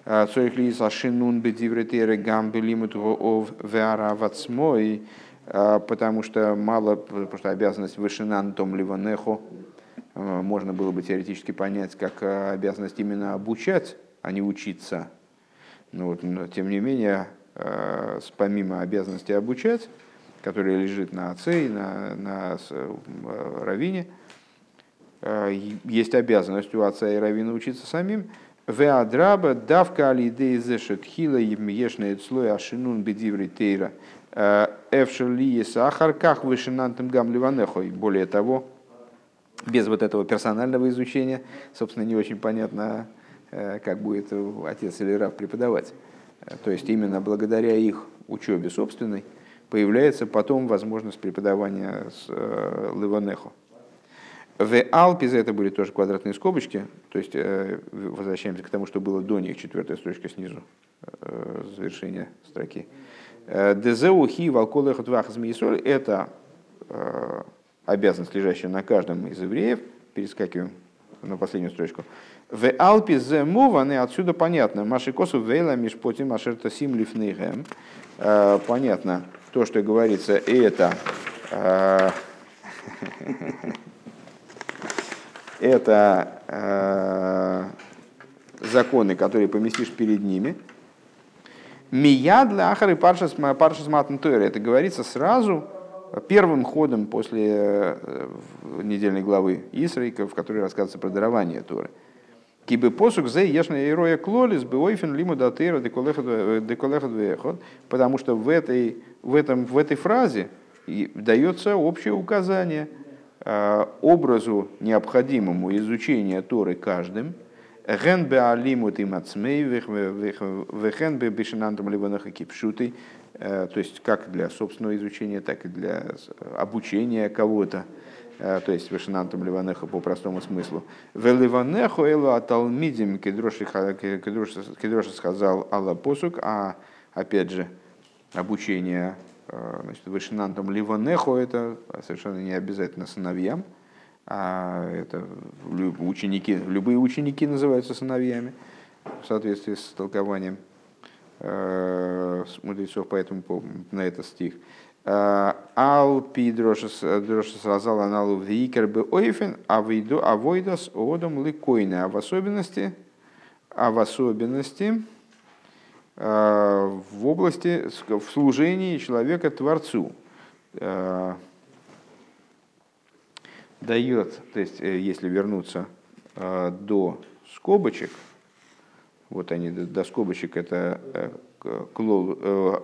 э, 0.05 0.27
цорих 0.33 0.57
лис 0.57 0.79
ашинун 0.79 1.41
бедивретере 1.41 2.15
гамбелимут 2.15 2.95
ов 2.95 3.49
веара 3.61 4.15
вацмой, 4.15 5.03
потому 5.45 6.23
что 6.23 6.55
мало, 6.55 6.95
потому 6.95 7.37
что 7.37 7.49
обязанность 7.49 7.97
вышинантом 7.97 8.75
ливонехо, 8.75 9.39
Э, 10.17 10.41
можно 10.41 10.73
было 10.73 10.91
бы 10.91 11.03
теоретически 11.03 11.51
понять 11.51 11.95
как 11.95 12.23
обязанность 12.23 12.99
именно 12.99 13.33
обучать, 13.33 13.97
а 14.23 14.31
не 14.31 14.41
учиться. 14.41 15.09
Но, 15.91 16.07
вот, 16.07 16.23
но 16.23 16.47
тем 16.47 16.69
не 16.69 16.79
менее, 16.79 17.27
помимо 18.37 18.81
обязанности 18.81 19.31
обучать, 19.31 19.89
которая 20.43 20.77
лежит 20.77 21.11
на 21.11 21.31
отце 21.31 21.65
и 21.65 21.69
на, 21.69 22.15
на 22.15 22.57
равине, 23.63 24.07
есть 25.83 26.13
обязанность 26.13 26.73
у 26.75 26.83
отца 26.83 27.11
и 27.11 27.17
равина 27.17 27.53
учиться 27.53 27.87
самим. 27.87 28.29
Веадраба 28.67 29.55
давка 29.55 30.09
алидей 30.09 30.57
зешет 30.57 31.03
хила 31.05 31.37
емешная 31.37 32.17
слой 32.17 32.51
ашинун 32.51 33.01
бедиври 33.01 33.47
тейра 33.47 33.93
эвшерли 34.91 35.63
сахарках 35.63 36.43
вышинантым 36.43 37.07
гам 37.07 37.33
ливанехой. 37.33 37.89
Более 37.89 38.25
того, 38.25 38.65
без 39.65 39.87
вот 39.87 40.03
этого 40.03 40.25
персонального 40.25 40.89
изучения, 40.89 41.41
собственно, 41.73 42.03
не 42.03 42.15
очень 42.15 42.37
понятно, 42.37 43.07
э, 43.51 43.79
как 43.79 43.99
будет 43.99 44.27
отец 44.65 45.01
или 45.01 45.13
раб 45.13 45.35
преподавать. 45.35 45.93
Э, 46.47 46.55
то 46.63 46.71
есть 46.71 46.89
именно 46.89 47.21
благодаря 47.21 47.75
их 47.75 48.05
учебе 48.27 48.69
собственной 48.69 49.23
появляется 49.69 50.25
потом 50.25 50.67
возможность 50.67 51.19
преподавания 51.19 52.07
с 52.09 52.25
э, 52.29 52.91
Ливанехо. 52.95 53.51
В 54.57 54.81
Алпиз 54.91 55.33
это 55.33 55.53
были 55.53 55.69
тоже 55.69 55.91
квадратные 55.91 56.33
скобочки, 56.33 56.87
то 57.09 57.19
есть 57.19 57.35
возвращаемся 57.91 58.63
к 58.63 58.69
тому, 58.69 58.87
что 58.87 58.99
было 58.99 59.21
до 59.21 59.39
них, 59.39 59.55
четвертая 59.55 59.97
строчка 59.97 60.29
снизу, 60.29 60.63
завершение 61.75 62.29
строки. 62.43 62.87
Дезеухи 63.45 64.49
волколехот 64.49 65.09
вахас 65.09 65.37
это 65.37 66.29
обязанность, 67.85 68.33
лежащая 68.33 68.69
на 68.69 68.81
каждом 68.81 69.27
из 69.27 69.39
евреев, 69.39 69.79
перескакиваем 70.15 70.71
на 71.21 71.37
последнюю 71.37 71.71
строчку. 71.71 72.03
В 72.49 72.71
Алпи 72.79 73.17
замуваны, 73.17 73.97
отсюда 73.97 74.33
понятно, 74.33 74.85
Машикосу 74.85 75.41
вейла 75.41 75.75
мишпоти 75.75 76.23
машерта 76.23 76.71
сим 76.71 76.95
лифнейхем. 76.95 77.65
Э, 78.19 78.57
понятно, 78.65 79.23
то, 79.51 79.65
что 79.65 79.81
говорится, 79.81 80.37
это 80.37 80.95
э, 81.51 82.09
это 85.59 86.41
э, 86.47 87.65
законы, 88.61 89.17
которые 89.17 89.49
поместишь 89.49 89.91
перед 89.91 90.21
ними. 90.21 90.55
Мия 91.91 92.45
для 92.45 92.71
ахары 92.71 92.95
паршас 92.95 93.33
паршас 93.59 93.87
это 93.89 94.59
говорится 94.61 95.03
сразу 95.03 95.67
первым 96.29 96.63
ходом 96.63 97.07
после 97.07 97.97
недельной 98.81 99.21
главы 99.21 99.65
Исрейка, 99.73 100.27
в 100.27 100.33
которой 100.33 100.61
рассказывается 100.61 100.97
про 100.97 101.09
дарование 101.09 101.61
Торы. 101.61 101.89
Кибы 102.67 102.91
посук 102.91 103.29
зе 103.29 103.47
ешна 103.47 103.89
ироя 103.89 104.17
клолис 104.17 104.65
бы 104.65 104.77
ойфен 104.77 105.15
лиму 105.15 105.37
датейра 105.37 105.79
деколехат 105.79 107.11
вехот, 107.11 107.61
потому 107.87 108.17
что 108.17 108.35
в 108.35 108.49
этой, 108.49 108.97
в, 109.23 109.35
этом, 109.35 109.65
в 109.65 109.77
этой 109.77 109.95
фразе 109.95 110.49
дается 110.85 111.77
общее 111.77 112.13
указание 112.13 112.89
э, 113.39 113.85
образу 114.01 114.67
необходимому 114.81 115.73
изучения 115.77 116.41
Торы 116.41 116.75
каждым, 116.75 117.35
Ген 117.87 118.25
бе 118.25 118.41
алимут 118.41 118.99
им 118.99 119.13
ацмей, 119.13 119.63
вехен 119.63 121.17
бе 121.19 121.29
бешенантом 121.29 121.89
и 121.89 122.31
кипшутой, 122.31 122.87
Э, 122.87 122.93
то 123.67 123.73
есть 123.75 124.01
как 124.01 124.31
для 124.31 124.49
собственного 124.49 124.95
изучения, 124.95 125.41
так 125.41 125.65
и 125.65 125.67
для 125.67 126.07
обучения 126.57 127.29
кого-то, 127.29 127.85
э, 128.39 128.61
то 128.65 128.71
есть 128.71 128.91
Вешанантом 128.91 129.43
Ливанеха 129.43 129.85
по 129.85 129.99
простому 129.99 130.41
смыслу. 130.41 130.83
В 131.13 131.25
Ливанеху 131.25 132.03
элу 132.03 132.29
аталмидим 132.29 133.19
кедроши 133.19 135.11
сказал 135.11 135.67
Алла 135.71 135.93
Посук, 135.93 136.39
а 136.41 136.77
опять 137.13 137.51
же 137.51 137.67
обучение 138.33 139.15
э, 139.49 139.79
значит, 139.83 140.03
Вешанантом 140.07 140.71
Ливанеху 140.71 141.35
это 141.35 141.77
совершенно 142.07 142.39
не 142.39 142.53
обязательно 142.53 143.05
сыновьям, 143.05 143.63
а 144.25 144.89
это 144.91 145.23
ученики, 145.99 146.55
любые 146.55 146.97
ученики 146.97 147.45
называются 147.45 147.93
сыновьями 147.93 148.53
в 149.21 149.27
соответствии 149.27 149.75
с 149.75 149.93
толкованием 149.95 150.57
Э, 150.57 150.76
мудрецов 151.39 153.07
по 153.07 153.15
этому 153.15 153.43
на 153.91 154.01
этот 154.01 154.25
стих. 154.25 154.55
Э, 155.07 155.53
Ал 155.73 156.21
пи 156.21 156.51
дрошес 156.51 157.01
разал 157.63 158.01
аналу 158.01 158.39
викер 158.39 158.87
бы 158.87 159.07
ойфен, 159.09 159.55
а 159.67 159.81
выйду 159.81 160.19
а 160.21 160.35
войдас 160.35 160.91
одом 160.93 161.45
ликойне, 161.45 162.03
а 162.03 162.09
в 162.09 162.17
особенности, 162.17 162.93
а 163.69 163.89
в 163.91 163.99
особенности 163.99 165.01
э, 166.17 166.99
в 167.09 167.25
области 167.25 167.87
в 168.09 168.23
служении 168.31 168.97
человека 168.97 169.49
Творцу 169.49 170.11
дает, 173.81 174.39
то 174.53 174.59
есть 174.59 174.79
если 174.81 175.29
вернуться 175.29 175.87
до 176.35 177.19
скобочек, 177.55 178.11
вот 179.29 179.51
они 179.51 179.69
до 179.69 180.03
скобочек, 180.03 180.57
это 180.57 181.01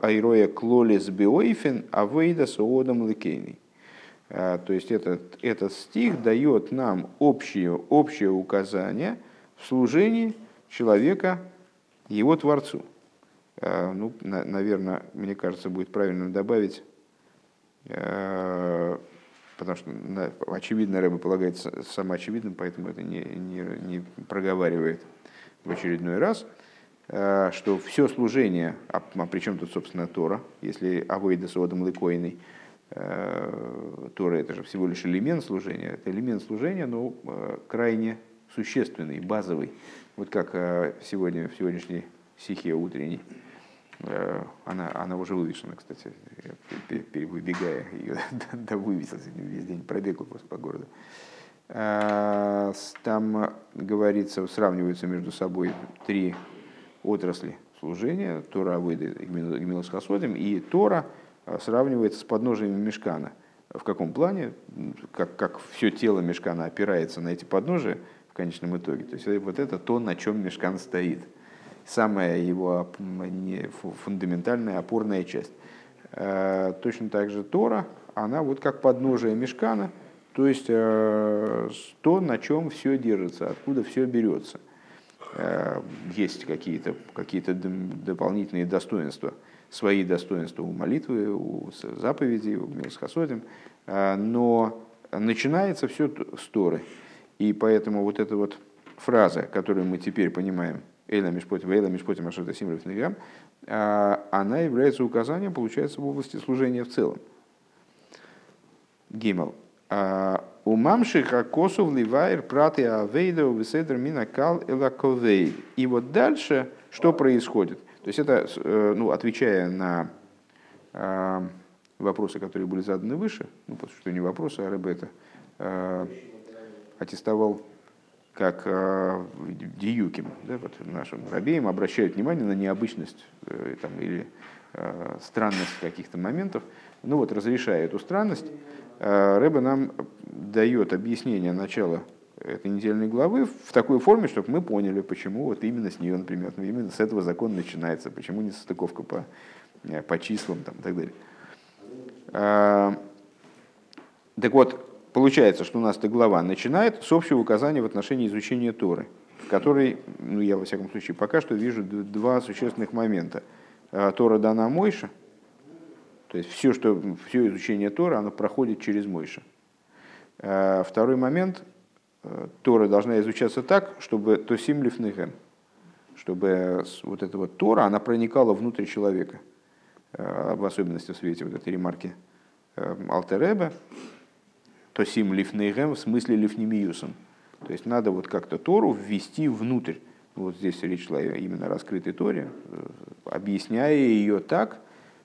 айроя 0.02 0.48
клолис 0.48 1.10
биоифен, 1.10 1.86
а 1.92 2.06
вейда 2.06 2.48
соодом 2.48 3.08
ликейный. 3.08 3.60
То 4.30 4.66
есть 4.70 4.92
этот, 4.92 5.38
этот 5.42 5.72
стих 5.74 6.22
дает 6.24 6.72
нам 6.72 7.12
общее, 7.20 7.72
общее 7.72 8.32
указание 8.32 9.20
в 9.58 9.66
служении 9.66 10.34
человека 10.70 11.40
его 12.10 12.36
Творцу. 12.36 12.84
Ну, 13.62 14.12
на, 14.22 14.44
наверное, 14.44 15.04
мне 15.14 15.36
кажется, 15.36 15.70
будет 15.70 15.92
правильно 15.92 16.34
добавить, 16.34 16.84
потому 17.86 19.76
что 19.76 20.34
очевидно, 20.48 21.00
Рэба 21.00 21.20
полагается 21.20 21.84
самоочевидным, 21.84 22.56
поэтому 22.56 22.90
это 22.90 23.04
не, 23.04 23.24
не, 23.24 23.62
не 23.88 24.04
проговаривает 24.28 25.02
в 25.64 25.72
очередной 25.72 26.18
раз, 26.18 26.46
что 27.08 27.78
все 27.86 28.08
служение, 28.08 28.76
а, 28.88 29.04
а 29.16 29.26
при 29.26 29.40
чем 29.40 29.58
тут, 29.58 29.72
собственно, 29.72 30.08
Тора, 30.08 30.42
если 30.62 31.06
Авойда 31.08 31.48
с 31.48 31.58
Одом 31.58 31.82
Лыкойной, 31.82 32.38
Тора 32.90 34.36
это 34.38 34.54
же 34.54 34.64
всего 34.64 34.88
лишь 34.88 35.06
элемент 35.06 35.44
служения, 35.44 35.92
это 35.94 36.12
элемент 36.12 36.44
служения, 36.44 36.86
но 36.86 37.14
крайне 37.68 38.18
существенный, 38.54 39.20
базовый. 39.20 39.72
Вот 40.16 40.30
как 40.30 40.52
сегодня, 41.02 41.50
в 41.50 41.56
сегодняшней 41.56 42.06
стихе 42.38 42.74
утренней, 42.74 43.20
она, 44.66 44.92
она 44.94 45.18
уже 45.18 45.36
вывешена, 45.36 45.76
кстати, 45.76 46.14
выбегая 47.14 47.86
ее, 47.94 48.18
да, 48.52 48.78
вывесилась, 48.78 49.28
весь 49.36 49.66
день 49.66 49.82
пробегал 49.82 50.26
по 50.26 50.58
городу. 50.58 50.86
Там 51.68 53.54
говорится, 53.74 54.46
сравниваются 54.48 55.08
между 55.08 55.32
собой 55.32 55.72
три 56.06 56.36
отрасли 57.04 57.58
служения, 57.80 58.42
Тора, 58.42 58.76
Авойда 58.76 59.06
и 59.06 59.26
Гмилос 59.26 59.92
и 60.38 60.60
Тора 60.60 61.06
сравнивается 61.60 62.20
с 62.20 62.24
подножиями 62.24 62.80
Мешкана. 62.80 63.32
В 63.70 63.84
каком 63.84 64.14
плане? 64.14 64.54
Как, 65.12 65.36
как 65.36 65.60
все 65.72 65.90
тело 65.90 66.20
Мешкана 66.20 66.66
опирается 66.66 67.22
на 67.22 67.30
эти 67.30 67.44
подножия 67.44 67.98
в 68.30 68.34
конечном 68.34 68.78
итоге. 68.78 69.04
То 69.04 69.16
есть 69.16 69.28
вот 69.44 69.60
это 69.60 69.80
то, 69.80 70.00
на 70.00 70.16
чем 70.16 70.44
Мешкан 70.44 70.78
стоит. 70.78 71.20
Самая 71.86 72.38
его 72.38 72.92
фундаментальная 74.06 74.78
опорная 74.78 75.24
часть. 75.24 75.52
Точно 76.12 77.10
так 77.10 77.32
же 77.32 77.44
Тора, 77.44 77.88
она 78.14 78.44
вот 78.44 78.60
как 78.60 78.82
подножие 78.82 79.36
Мешкана, 79.36 79.90
то 80.34 80.48
есть 80.48 80.68
то, 80.68 82.20
на 82.22 82.38
чем 82.38 82.70
все 82.70 82.98
держится, 82.98 83.50
откуда 83.50 83.84
все 83.84 84.06
берется. 84.06 84.60
Есть 86.16 86.46
какие-то 86.46 86.96
какие 87.14 87.42
дополнительные 87.42 88.66
достоинства– 88.66 89.34
свои 89.74 90.04
достоинства 90.04 90.62
у 90.62 90.72
молитвы, 90.72 91.34
у 91.34 91.72
заповедей, 91.98 92.56
у 92.56 92.68
Милсхасодим, 92.68 93.42
а, 93.88 94.16
но 94.16 94.88
начинается 95.12 95.88
все 95.88 96.10
с 96.38 96.48
Торы. 96.50 96.84
И 97.40 97.54
поэтому 97.54 98.04
вот 98.04 98.20
эта 98.20 98.38
вот 98.38 98.58
фраза, 98.98 99.42
которую 99.42 99.88
мы 99.88 99.98
теперь 99.98 100.30
понимаем, 100.30 100.82
Эйла 101.08 101.28
Мишпотим, 101.28 101.72
Эйла 101.72 101.88
Мишпотим 101.88 102.28
Ашата 102.28 102.54
Симров 102.54 102.86
Нагам, 102.86 103.16
она 103.66 104.60
является 104.60 105.04
указанием, 105.04 105.54
получается, 105.54 106.02
в 106.02 106.06
области 106.06 106.38
служения 106.38 106.84
в 106.84 106.90
целом. 106.90 107.18
Гимал. 109.10 109.56
А, 109.96 110.44
у 110.66 110.76
мамшиха 110.76 111.44
косов 111.44 111.94
ливайр 111.94 112.42
праты 112.42 112.88
авейда 112.88 113.44
веседр 113.44 113.98
минакал 113.98 114.64
элаковей. 114.68 115.56
И 115.76 115.88
вот 115.88 116.12
дальше 116.12 116.72
что 116.90 117.14
происходит– 117.14 117.80
то 118.04 118.10
есть 118.10 118.20
это, 118.20 118.46
э, 118.58 118.94
ну, 118.98 119.12
отвечая 119.12 119.70
на 119.70 120.10
э, 120.92 121.48
вопросы, 122.00 122.38
которые 122.38 122.68
были 122.68 122.82
заданы 122.82 123.16
выше, 123.16 123.48
ну, 123.68 123.76
потому 123.76 123.98
что 123.98 124.12
не 124.12 124.20
вопросы, 124.20 124.60
а 124.60 124.70
Рэбе 124.70 124.92
это 124.92 125.10
э, 125.60 126.08
аттестовал 127.00 127.62
как 128.34 128.64
диюким, 129.80 130.28
да, 130.44 130.58
вот 130.58 130.74
нашим 130.86 131.22
рабеям 131.32 131.68
обращают 131.68 132.16
внимание 132.16 132.44
на 132.44 132.56
необычность 132.56 133.26
э, 133.46 133.76
там, 133.82 133.92
или 134.00 134.28
странность 135.22 135.80
каких-то 135.82 136.18
моментов. 136.18 136.64
Ну 137.04 137.18
вот, 137.18 137.32
разрешая 137.32 137.86
эту 137.86 138.00
странность, 138.00 138.48
э, 139.00 139.38
Рэбе 139.38 139.60
нам 139.60 139.92
дает 140.26 140.94
объяснение 140.94 141.54
начала 141.54 142.04
этой 142.40 142.70
недельной 142.70 143.08
главы 143.08 143.46
в 143.46 143.72
такой 143.72 144.00
форме, 144.00 144.28
чтобы 144.28 144.52
мы 144.52 144.62
поняли, 144.62 145.02
почему 145.02 145.46
вот 145.46 145.64
именно 145.64 145.90
с 145.90 146.00
нее, 146.00 146.18
например, 146.18 146.54
ну, 146.58 146.64
именно 146.64 146.90
с 146.90 147.00
этого 147.00 147.22
закон 147.22 147.56
начинается, 147.56 148.12
почему 148.12 148.42
не 148.42 148.52
состыковка 148.52 149.04
по, 149.04 149.26
э, 149.84 150.02
по 150.02 150.20
числам 150.20 150.60
там, 150.64 150.76
и 150.76 150.82
так 150.82 150.96
далее. 150.96 151.14
А, 152.34 152.96
так 154.40 154.54
вот, 154.54 155.12
получается, 155.14 155.64
что 155.64 155.80
у 155.80 155.82
нас 155.82 155.98
эта 155.98 156.10
глава 156.10 156.42
начинает 156.42 157.04
с 157.04 157.12
общего 157.12 157.40
указания 157.40 157.82
в 157.82 157.86
отношении 157.86 158.28
изучения 158.28 158.72
Торы, 158.72 159.08
в 159.46 159.48
которой, 159.48 160.00
ну 160.20 160.42
я 160.42 160.58
во 160.58 160.66
всяком 160.66 160.90
случае 160.90 161.16
пока 161.16 161.42
что 161.42 161.56
вижу 161.56 161.84
два 161.84 162.42
существенных 162.42 162.94
момента. 162.94 163.44
Тора 164.16 164.40
дана 164.40 164.70
Мойша, 164.70 165.12
то 166.34 166.40
есть 166.40 166.50
все, 166.50 166.74
что, 166.74 167.00
все 167.28 167.48
изучение 167.48 167.92
Тора, 167.92 168.18
оно 168.18 168.32
проходит 168.32 168.82
через 168.82 169.06
Мойша. 169.06 169.44
Второй 170.40 171.16
момент, 171.16 171.64
Тора 172.64 172.88
должна 172.88 173.20
изучаться 173.20 173.62
так, 173.62 173.94
чтобы 174.00 174.38
то 174.38 174.58
симлифныхэм, 174.58 175.32
чтобы 176.16 176.86
вот 177.04 177.22
эта 177.22 177.38
вот 177.38 177.58
Тора, 177.58 177.84
она 177.84 178.00
проникала 178.00 178.56
внутрь 178.56 178.86
человека, 178.86 179.42
э, 180.14 180.56
в 180.56 180.66
особенности 180.66 181.12
в 181.12 181.18
свете 181.18 181.46
вот 181.46 181.54
этой 181.54 181.72
ремарки 181.72 182.16
э, 182.78 182.96
Алтереба, 183.10 183.72
то 184.94 185.06
сим 185.06 185.34
лифнейгем 185.34 185.92
в 185.92 186.00
смысле 186.00 186.36
лифнемиюсом. 186.36 187.14
То 187.68 187.74
есть 187.74 187.86
надо 187.86 188.10
вот 188.10 188.28
как-то 188.28 188.58
Тору 188.58 188.92
ввести 188.92 189.48
внутрь. 189.48 189.98
Вот 190.34 190.56
здесь 190.56 190.82
речь 190.82 191.06
шла 191.06 191.22
именно 191.22 191.68
о 191.68 191.70
раскрытой 191.70 192.14
Торе, 192.14 192.50
э, 192.72 192.86
объясняя 193.26 193.94
ее 193.94 194.40
так, 194.40 194.80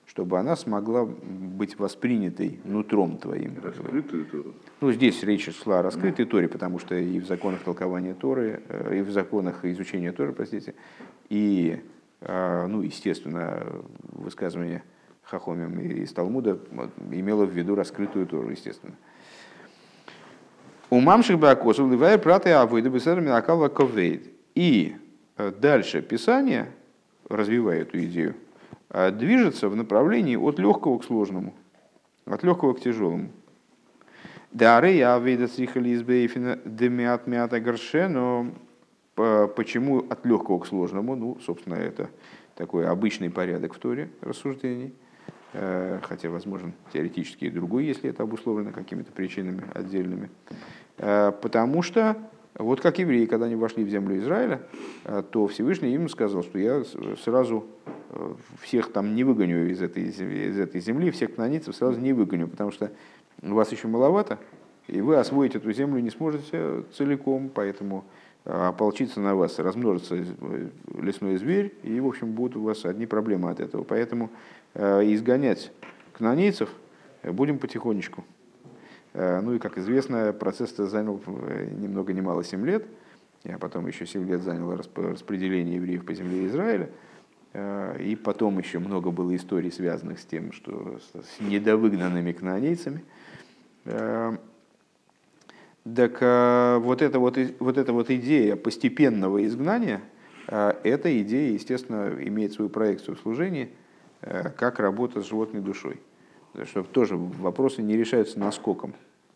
чтобы 0.09 0.39
она 0.39 0.55
смогла 0.55 1.05
быть 1.05 1.77
воспринятой 1.77 2.59
нутром 2.63 3.19
твоим. 3.19 3.55
Раскрытую 3.61 4.25
Тору? 4.25 4.53
Ну, 4.81 4.91
здесь 4.91 5.21
речь 5.21 5.55
шла 5.55 5.79
о 5.79 5.83
раскрытой 5.83 6.25
Торе, 6.25 6.47
потому 6.47 6.79
что 6.79 6.95
и 6.95 7.19
в 7.19 7.27
законах 7.27 7.61
толкования 7.61 8.15
Торы, 8.15 8.63
э, 8.67 8.97
и 8.97 9.01
в 9.01 9.11
законах 9.11 9.63
изучения 9.65 10.11
Торы, 10.11 10.33
простите, 10.33 10.73
и, 11.29 11.79
э, 12.21 12.65
ну, 12.67 12.81
естественно, 12.81 13.67
высказывание 14.11 14.83
Хахомим 15.21 15.79
из 15.79 16.11
Талмуда 16.11 16.57
имело 17.11 17.45
в 17.45 17.51
виду 17.51 17.75
раскрытую 17.75 18.25
Тору, 18.25 18.49
естественно. 18.49 18.95
У 20.89 20.99
мамших 20.99 21.37
бакосов 21.37 21.87
ливая 21.91 22.17
праты 22.17 22.49
авойда 22.49 22.89
бесерами 22.89 23.29
акалва 23.29 23.69
ковейд. 23.69 24.27
И 24.55 24.95
э, 25.37 25.51
дальше 25.51 26.01
Писание, 26.01 26.71
развивая 27.29 27.81
эту 27.81 28.03
идею, 28.05 28.35
движется 28.89 29.69
в 29.69 29.75
направлении 29.75 30.35
от 30.35 30.59
легкого 30.59 30.99
к 30.99 31.03
сложному, 31.03 31.53
от 32.25 32.43
легкого 32.43 32.73
к 32.73 32.79
тяжелому. 32.79 33.29
Дары 34.51 34.91
я 34.91 35.17
вида 35.19 35.47
сихали 35.47 35.89
из 35.89 36.01
бейфина 36.01 36.59
демиат 36.65 37.27
мята 37.27 37.59
горше, 37.59 38.07
но 38.07 38.47
почему 39.55 39.99
от 40.09 40.25
легкого 40.25 40.59
к 40.59 40.65
сложному? 40.65 41.15
Ну, 41.15 41.37
собственно, 41.45 41.75
это 41.75 42.09
такой 42.59 42.85
обычный 42.85 43.29
порядок 43.29 43.73
в 43.73 43.79
Торе 43.79 44.09
рассуждений, 44.19 44.93
э, 45.53 45.99
хотя, 46.03 46.29
возможно, 46.29 46.73
теоретически 46.91 47.45
и 47.45 47.49
другой, 47.49 47.85
если 47.85 48.09
это 48.09 48.23
обусловлено 48.23 48.73
какими-то 48.73 49.13
причинами 49.13 49.63
отдельными. 49.73 50.29
Э, 50.97 51.31
потому 51.41 51.81
что 51.81 52.17
вот 52.55 52.81
как 52.81 52.99
евреи, 52.99 53.27
когда 53.27 53.45
они 53.45 53.55
вошли 53.55 53.85
в 53.85 53.89
землю 53.89 54.19
Израиля, 54.19 54.59
э, 55.05 55.23
то 55.31 55.47
Всевышний 55.47 55.95
им 55.95 56.09
сказал, 56.09 56.43
что 56.43 56.59
я 56.59 56.83
сразу 57.23 57.65
всех 58.61 58.91
там 58.91 59.15
не 59.15 59.23
выгоню 59.23 59.69
из 59.69 59.81
этой, 59.81 60.03
из 60.03 60.59
этой 60.59 60.81
земли, 60.81 61.11
всех 61.11 61.35
кнанийцев 61.35 61.75
сразу 61.75 61.99
не 61.99 62.13
выгоню, 62.13 62.47
потому 62.47 62.71
что 62.71 62.91
у 63.41 63.53
вас 63.53 63.71
еще 63.71 63.87
маловато, 63.87 64.39
и 64.87 65.01
вы 65.01 65.17
освоить 65.17 65.55
эту 65.55 65.71
землю 65.71 66.01
не 66.01 66.09
сможете 66.09 66.83
целиком, 66.93 67.49
поэтому 67.53 68.05
э, 68.45 68.51
ополчиться 68.51 69.19
на 69.19 69.35
вас, 69.35 69.59
размножится 69.59 70.15
лесной 70.95 71.37
зверь, 71.37 71.73
и, 71.83 71.99
в 71.99 72.07
общем, 72.07 72.31
будут 72.31 72.57
у 72.57 72.63
вас 72.63 72.85
одни 72.85 73.05
проблемы 73.05 73.51
от 73.51 73.59
этого. 73.59 73.83
Поэтому 73.83 74.29
изгонять 74.75 75.71
кнанийцев 76.13 76.69
будем 77.23 77.59
потихонечку. 77.59 78.23
Э, 79.13 79.41
ну 79.41 79.53
и, 79.53 79.59
как 79.59 79.77
известно, 79.77 80.33
процесс 80.33 80.75
занял 80.75 81.21
э, 81.25 81.69
ни 81.71 81.87
много 81.87 82.13
ни 82.13 82.21
мало 82.21 82.43
7 82.43 82.65
лет, 82.65 82.85
а 83.45 83.57
потом 83.57 83.87
еще 83.87 84.05
7 84.05 84.27
лет 84.27 84.41
заняло 84.41 84.77
распределение 84.77 85.75
евреев 85.75 86.05
по 86.05 86.13
земле 86.13 86.45
Израиля. 86.47 86.89
Э, 87.53 88.01
и 88.01 88.15
потом 88.15 88.59
еще 88.59 88.79
много 88.79 89.11
было 89.11 89.35
историй, 89.35 89.71
связанных 89.71 90.19
с 90.19 90.25
тем, 90.25 90.51
что 90.51 90.99
с 91.13 91.39
недовыгнанными 91.39 92.31
кнаанейцами. 92.31 93.03
Так 95.95 96.21
вот 96.83 97.01
эта 97.01 97.19
вот, 97.19 97.37
вот 97.59 97.77
эта 97.77 97.93
вот 97.93 98.11
идея 98.11 98.55
постепенного 98.55 99.43
изгнания, 99.45 100.01
эта 100.45 101.21
идея, 101.21 101.53
естественно, 101.53 102.13
имеет 102.21 102.53
свою 102.53 102.69
проекцию 102.69 103.15
в 103.15 103.19
служении, 103.21 103.71
как 104.21 104.79
работа 104.79 105.21
с 105.21 105.29
животной 105.29 105.61
душой. 105.61 105.99
Что 106.65 106.83
тоже 106.83 107.15
вопросы 107.15 107.81
не 107.81 107.97
решаются 107.97 108.39
наскоком. 108.39 108.91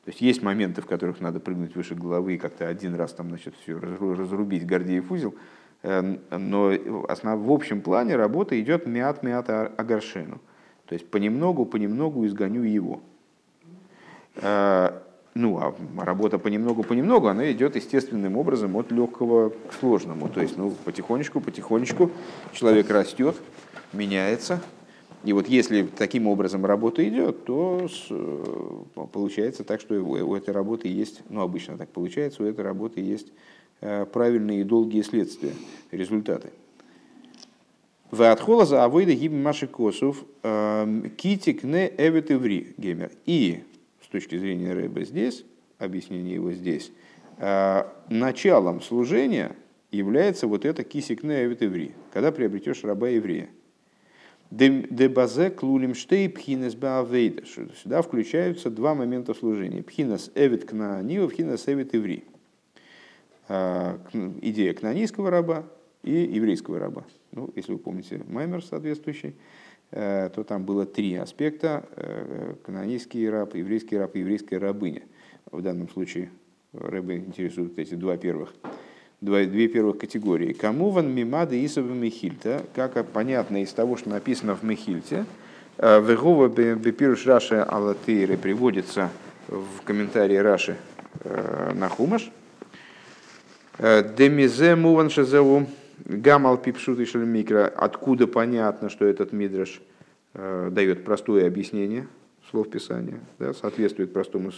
То 0.05 0.09
есть 0.09 0.19
есть 0.19 0.43
моменты, 0.43 0.81
в 0.81 0.85
которых 0.85 1.21
надо 1.21 1.39
прыгнуть 1.39 1.75
выше 1.75 1.95
головы 1.95 2.35
и 2.35 2.37
как-то 2.37 2.67
один 2.67 2.93
раз 2.95 3.13
там, 3.13 3.29
значит, 3.29 3.55
все 3.61 3.79
разрубить 3.79 4.65
Гордеев 4.65 5.09
узел, 5.09 5.33
но 5.83 7.05
основ, 7.09 7.39
в 7.39 7.51
общем 7.51 7.81
плане 7.81 8.15
работа 8.15 8.59
идет 8.59 8.87
мят-мят 8.87 9.49
агаршену. 9.49 10.39
То 10.85 10.93
есть 10.93 11.09
понемногу, 11.09 11.65
понемногу 11.65 12.25
изгоню 12.25 12.63
его. 12.63 13.01
Ну, 15.35 15.57
а 15.57 15.73
работа 15.97 16.37
понемногу-понемногу, 16.37 17.27
она 17.27 17.51
идет 17.51 17.75
естественным 17.75 18.37
образом 18.37 18.75
от 18.75 18.91
легкого 18.91 19.49
к 19.49 19.73
сложному. 19.79 20.29
То 20.29 20.41
есть, 20.41 20.57
ну, 20.57 20.71
потихонечку, 20.85 21.41
потихонечку 21.41 22.11
человек 22.51 22.91
растет, 22.91 23.35
меняется. 23.93 24.61
И 25.23 25.33
вот 25.33 25.47
если 25.47 25.83
таким 25.83 26.27
образом 26.27 26.65
работа 26.65 27.07
идет, 27.07 27.45
то 27.45 27.87
э, 28.09 29.05
получается 29.11 29.63
так, 29.63 29.81
что 29.81 29.95
у 29.95 30.35
этой 30.35 30.53
работы 30.53 30.87
есть, 30.87 31.21
ну, 31.29 31.41
обычно 31.41 31.77
так 31.77 31.89
получается, 31.89 32.43
у 32.43 32.45
этой 32.45 32.63
работы 32.63 32.99
есть 33.01 33.29
э, 33.29 33.31
правильные 34.11 34.61
и 34.61 34.63
долгие 34.63 35.01
следствия, 35.01 35.53
результаты. 35.91 36.51
В 38.11 38.31
отхола 38.31 38.65
за 38.65 38.83
авойда 38.83 39.13
гиб 39.13 39.31
маши 39.31 39.67
косов 39.67 40.23
э, 40.43 41.09
китик 41.17 41.63
не 41.63 41.91
эвет 41.97 42.31
иври 42.31 42.75
геймер. 42.77 43.11
И 43.25 43.63
точки 44.13 44.37
зрения 44.37 44.73
Рэба 44.73 45.03
здесь, 45.03 45.43
объяснение 45.79 46.35
его 46.35 46.53
здесь, 46.53 46.91
э, 47.39 47.83
началом 48.09 48.79
служения 48.81 49.55
является 49.91 50.47
вот 50.47 50.65
это 50.65 50.83
кисик 50.83 51.23
неавит 51.23 51.63
иври, 51.63 51.93
когда 52.13 52.31
приобретешь 52.31 52.83
раба 52.83 53.09
еврея. 53.09 53.49
Дебазе 54.51 55.49
клулим 55.49 55.95
штей 55.95 56.29
пхинес 56.29 56.75
баавейда. 56.75 57.43
Сюда 57.81 58.03
включаются 58.03 58.69
два 58.69 58.93
момента 58.93 59.33
служения. 59.33 59.81
Пхинес 59.81 60.31
эвит 60.35 60.65
кнаанива, 60.65 61.27
пхинес 61.27 61.67
эвит 61.67 61.95
иври. 61.95 62.23
Э, 63.53 63.97
идея 64.41 64.73
кнанийского 64.73 65.29
раба 65.29 65.63
и 66.03 66.13
еврейского 66.13 66.79
раба. 66.79 67.03
Ну, 67.31 67.49
если 67.55 67.73
вы 67.73 67.77
помните 67.77 68.21
Маймер 68.27 68.63
соответствующий, 68.63 69.35
Э, 69.95 70.31
то 70.33 70.43
там 70.43 70.63
было 70.63 70.87
три 70.87 71.13
аспекта. 71.15 71.85
Э, 71.95 72.55
канонийский 72.65 73.29
раб, 73.29 73.53
еврейский 73.53 73.95
раб 73.95 74.15
и 74.15 74.19
еврейская 74.19 74.57
рабыня. 74.57 75.03
В 75.51 75.61
данном 75.61 75.87
случае 75.87 76.31
рыбы 76.73 77.17
интересуют 77.17 77.77
эти 77.77 77.93
два 77.93 78.17
первых, 78.17 78.55
два, 79.21 79.43
две 79.43 79.67
первых 79.67 79.99
категории. 79.99 80.53
Кому 80.53 80.89
ван 80.89 81.13
мимады 81.13 81.63
исов 81.63 81.85
мехильта, 81.85 82.63
как 82.73 83.05
понятно 83.09 83.61
из 83.61 83.71
того, 83.71 83.95
что 83.95 84.09
написано 84.09 84.55
в 84.55 84.63
мехильте, 84.63 85.25
э, 85.77 86.01
Вегова 86.01 86.47
бепируш 86.47 87.27
Раши 87.27 87.57
Алатейры 87.57 88.35
приводится 88.35 89.11
в 89.47 89.83
комментарии 89.83 90.37
Раши 90.37 90.75
на 91.23 91.87
Хумаш. 91.89 92.31
Демизе 93.79 94.75
муван 94.75 95.09
шазеву 95.09 95.67
Гамал 96.05 96.57
пипшут 96.57 96.99
и 96.99 97.17
микро, 97.17 97.67
откуда 97.67 98.27
понятно, 98.27 98.89
что 98.89 99.05
этот 99.05 99.31
мидраш 99.31 99.81
э, 100.33 100.69
дает 100.71 101.05
простое 101.05 101.47
объяснение 101.47 102.07
слов 102.49 102.69
Писания, 102.69 103.19
да, 103.39 103.53
соответствует 103.53 104.11
простому, 104.11 104.51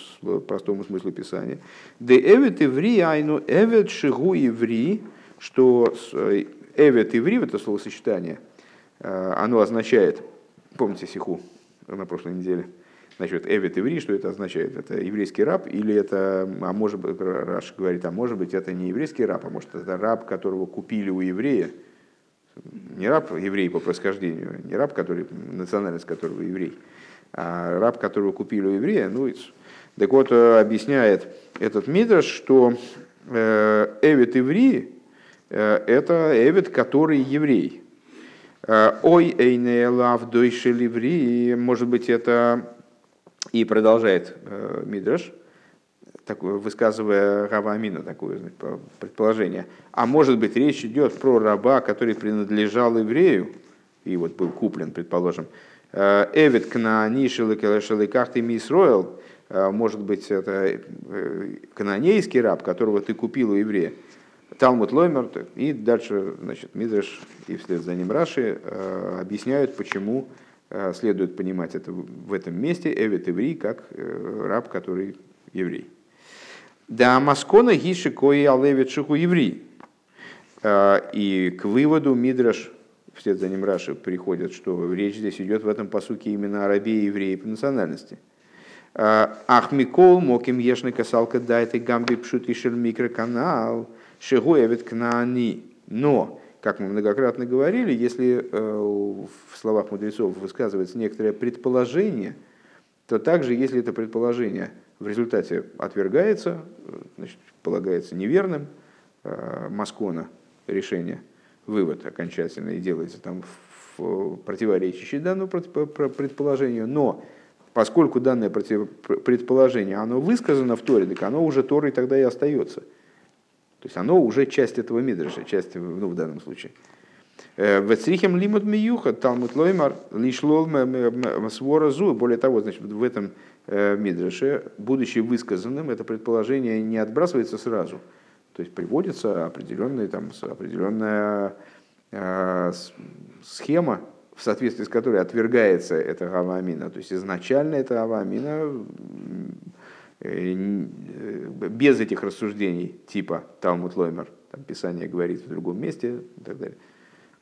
простому 0.48 0.84
смыслу 0.84 1.12
Писания. 1.12 1.60
Де 2.00 2.20
эвет 2.20 2.62
иври 2.62 3.00
айну 3.00 3.42
эвет 3.48 3.90
шигу 3.90 4.34
иври, 4.34 5.04
что 5.38 5.94
э, 6.14 6.46
эвет 6.76 7.14
иври, 7.14 7.38
это 7.38 7.60
словосочетание, 7.60 8.40
э, 9.00 9.34
оно 9.38 9.60
означает, 9.60 10.24
помните 10.78 11.06
сиху 11.06 11.42
на 11.88 12.06
прошлой 12.06 12.34
неделе, 12.34 12.66
Значит, 13.18 13.46
эвет 13.48 13.78
иври, 13.78 14.02
что 14.02 14.14
это 14.14 14.30
означает? 14.30 14.78
Это 14.78 15.00
еврейский 15.00 15.44
раб 15.44 15.68
или 15.68 15.94
это, 15.94 16.50
а 16.62 16.74
может 16.74 17.00
быть, 17.00 17.16
Раш 17.20 17.74
говорит, 17.78 18.04
а 18.04 18.12
может 18.12 18.38
быть 18.38 18.54
это 18.54 18.74
не 18.74 18.90
еврейский 18.90 19.26
раб, 19.26 19.46
а 19.46 19.50
может 19.50 19.74
это 19.74 19.98
раб, 19.98 20.26
которого 20.26 20.66
купили 20.66 21.10
у 21.10 21.22
еврея, 21.22 21.70
не 22.98 23.08
раб 23.08 23.32
еврей 23.32 23.70
по 23.70 23.80
происхождению, 23.80 24.60
не 24.66 24.76
раб, 24.76 24.94
который, 24.94 25.26
национальность 25.52 26.06
которого 26.06 26.42
еврей, 26.42 26.78
а 27.32 27.80
раб, 27.80 28.00
которого 28.00 28.34
купили 28.34 28.66
у 28.66 28.72
еврея. 28.72 29.08
Ну, 29.08 29.32
так 29.98 30.12
вот, 30.12 30.32
э, 30.32 30.60
объясняет 30.60 31.28
этот 31.60 31.88
Мидраш, 31.88 32.26
что 32.26 32.74
э, 33.28 33.96
Эвет 34.02 34.36
Иври 34.36 34.94
э,– 35.50 35.84
это 35.88 36.32
Эвет, 36.34 36.68
который 36.70 37.20
еврей. 37.20 37.82
Ой, 39.04 39.36
эйне 39.38 39.90
лав 39.90 40.32
дойшеливри, 40.32 41.54
может 41.56 41.88
быть, 41.88 42.10
это 42.10 42.75
и 43.56 43.64
продолжает 43.64 44.36
э, 44.48 44.84
Мидраш, 44.86 45.32
высказывая 46.42 47.48
Рава 47.48 47.72
Амина 47.72 48.04
такое 48.04 48.38
значит, 48.38 48.58
предположение. 49.00 49.66
А 49.94 50.06
может 50.06 50.38
быть 50.38 50.58
речь 50.58 50.84
идет 50.84 51.14
про 51.14 51.40
раба, 51.40 51.80
который 51.80 52.16
принадлежал 52.16 52.98
еврею, 52.98 53.54
и 54.04 54.18
вот 54.18 54.36
был 54.36 54.50
куплен, 54.50 54.92
предположим, 54.92 55.46
э, 55.94 56.28
Эвид 56.34 56.66
Кнаани 56.66 57.30
Шеликахты 57.30 58.42
Мисроэл, 58.42 59.22
э, 59.48 59.70
может 59.72 60.02
быть 60.02 60.30
это 60.30 60.78
э, 61.10 61.56
канонейский 61.74 62.42
раб, 62.42 62.62
которого 62.62 63.00
ты 63.00 63.14
купил 63.14 63.52
у 63.52 63.56
еврея. 63.56 63.94
Талмуд 64.60 64.92
Лоймер, 64.92 65.30
и 65.56 65.72
дальше, 65.72 66.36
значит, 66.42 66.76
Мидраш 66.76 67.22
и 67.48 67.56
вслед 67.56 67.84
за 67.84 67.96
ним 67.96 68.12
Раши 68.12 68.60
объясняют, 69.20 69.78
почему 69.78 70.28
следует 70.94 71.36
понимать 71.36 71.76
это 71.76 71.92
в 71.92 72.34
этом 72.34 72.60
месте, 72.60 72.94
Эвет 72.94 73.30
Иври, 73.30 73.56
как 73.56 73.86
э, 73.92 74.46
раб, 74.48 74.70
который 74.70 75.16
еврей. 75.54 75.90
Да 76.88 77.20
Маскона 77.20 77.76
Гиши 77.76 78.12
Кои 78.12 78.46
Алевит 78.46 78.90
Шиху 78.90 79.16
еврей. 79.16 79.64
Э, 80.64 81.00
и 81.14 81.52
к 81.52 81.66
выводу 81.66 82.14
Мидраш, 82.16 82.72
вслед 83.14 83.40
за 83.40 83.48
ним 83.48 83.64
Раши, 83.64 83.96
приходит, 83.96 84.54
что 84.54 84.92
речь 84.94 85.16
здесь 85.16 85.40
идет 85.40 85.64
в 85.64 85.68
этом 85.68 85.88
посуке 85.88 86.32
именно 86.32 86.66
о 86.66 86.68
рабе 86.68 86.94
и 86.94 87.06
евреи 87.06 87.36
по 87.36 87.48
национальности. 87.48 88.18
Ах 88.98 89.74
Микол 89.74 90.22
Моким 90.22 90.58
Ешны 90.58 90.94
Касалка 90.94 91.42
Дайте 91.42 91.80
Гамби 91.80 92.16
Пшут 92.16 92.50
Ишель 92.50 92.76
Микроканал 92.76 93.90
Шигу 94.20 94.58
Эвет 94.58 94.84
Кнаани. 94.84 95.64
Но 95.88 96.42
как 96.66 96.80
мы 96.80 96.88
многократно 96.88 97.46
говорили, 97.46 97.94
если 97.94 98.44
э, 98.52 98.58
в 98.60 99.56
словах 99.56 99.92
мудрецов 99.92 100.36
высказывается 100.36 100.98
некоторое 100.98 101.32
предположение, 101.32 102.36
то 103.06 103.20
также, 103.20 103.54
если 103.54 103.82
это 103.82 103.94
предположение 103.94 104.72
в 104.98 105.08
результате 105.08 105.66
отвергается, 105.78 106.66
значит, 107.20 107.38
полагается 107.62 108.16
неверным, 108.16 108.66
э, 109.24 109.68
Маскона 109.70 110.28
решение, 110.66 111.22
вывод 111.68 112.04
окончательный 112.04 112.80
делается 112.80 113.22
там 113.22 113.44
в 114.00 114.38
противоречащий 114.38 115.20
данному 115.20 115.48
предположению, 115.48 116.88
но 116.88 117.24
поскольку 117.74 118.20
данное 118.20 118.50
предположение 118.50 119.98
оно 119.98 120.20
высказано 120.20 120.76
в 120.76 120.82
Торе, 120.82 121.06
так 121.06 121.22
оно 121.22 121.46
уже 121.46 121.62
Торой 121.62 121.92
тогда 121.92 122.18
и 122.18 122.24
остается– 122.24 122.82
то 123.86 123.88
есть 123.88 123.98
оно 123.98 124.20
уже 124.20 124.48
часть 124.48 124.80
этого 124.80 124.98
мидраша, 124.98 125.44
часть, 125.44 125.76
ну, 125.76 126.08
в 126.08 126.16
данном 126.16 126.42
случае. 126.42 126.72
Э, 127.56 127.82
Вецрихем 127.82 128.36
лимут 128.36 128.64
миюха, 128.64 129.14
талмут 129.14 129.56
лоймар, 129.56 129.94
лишлол 130.12 130.68
свора 131.52 131.92
зу. 131.92 132.16
Более 132.16 132.40
того, 132.40 132.62
значит, 132.62 132.82
в 132.82 133.04
этом 133.04 133.30
э, 133.68 133.96
мидраше, 133.96 134.72
будучи 134.80 135.20
высказанным, 135.20 135.92
это 135.92 136.04
предположение 136.04 136.82
не 136.82 136.98
отбрасывается 136.98 137.60
сразу. 137.60 138.02
То 138.54 138.64
есть 138.64 138.74
приводится 138.74 139.46
определенная, 139.46 140.08
там, 140.08 140.32
определенная 140.42 141.54
э, 142.10 142.72
схема, 143.44 144.02
в 144.36 144.42
соответствии 144.42 144.86
с 144.86 144.90
которой 144.90 145.22
отвергается 145.22 145.94
это 145.94 146.26
гавамина. 146.28 146.90
То 146.90 146.98
есть 146.98 147.14
изначально 147.14 147.76
это 147.76 147.94
гавамина 147.94 148.64
Э, 148.64 149.75
без 150.20 152.00
этих 152.00 152.24
рассуждений 152.24 153.00
типа 153.08 153.44
Талмуд 153.62 153.96
Лоймер, 153.96 154.28
там 154.52 154.64
Писание 154.64 155.08
говорит 155.08 155.42
в 155.42 155.50
другом 155.50 155.80
месте 155.80 156.22
и 156.38 156.44
так 156.44 156.58
далее, 156.58 156.78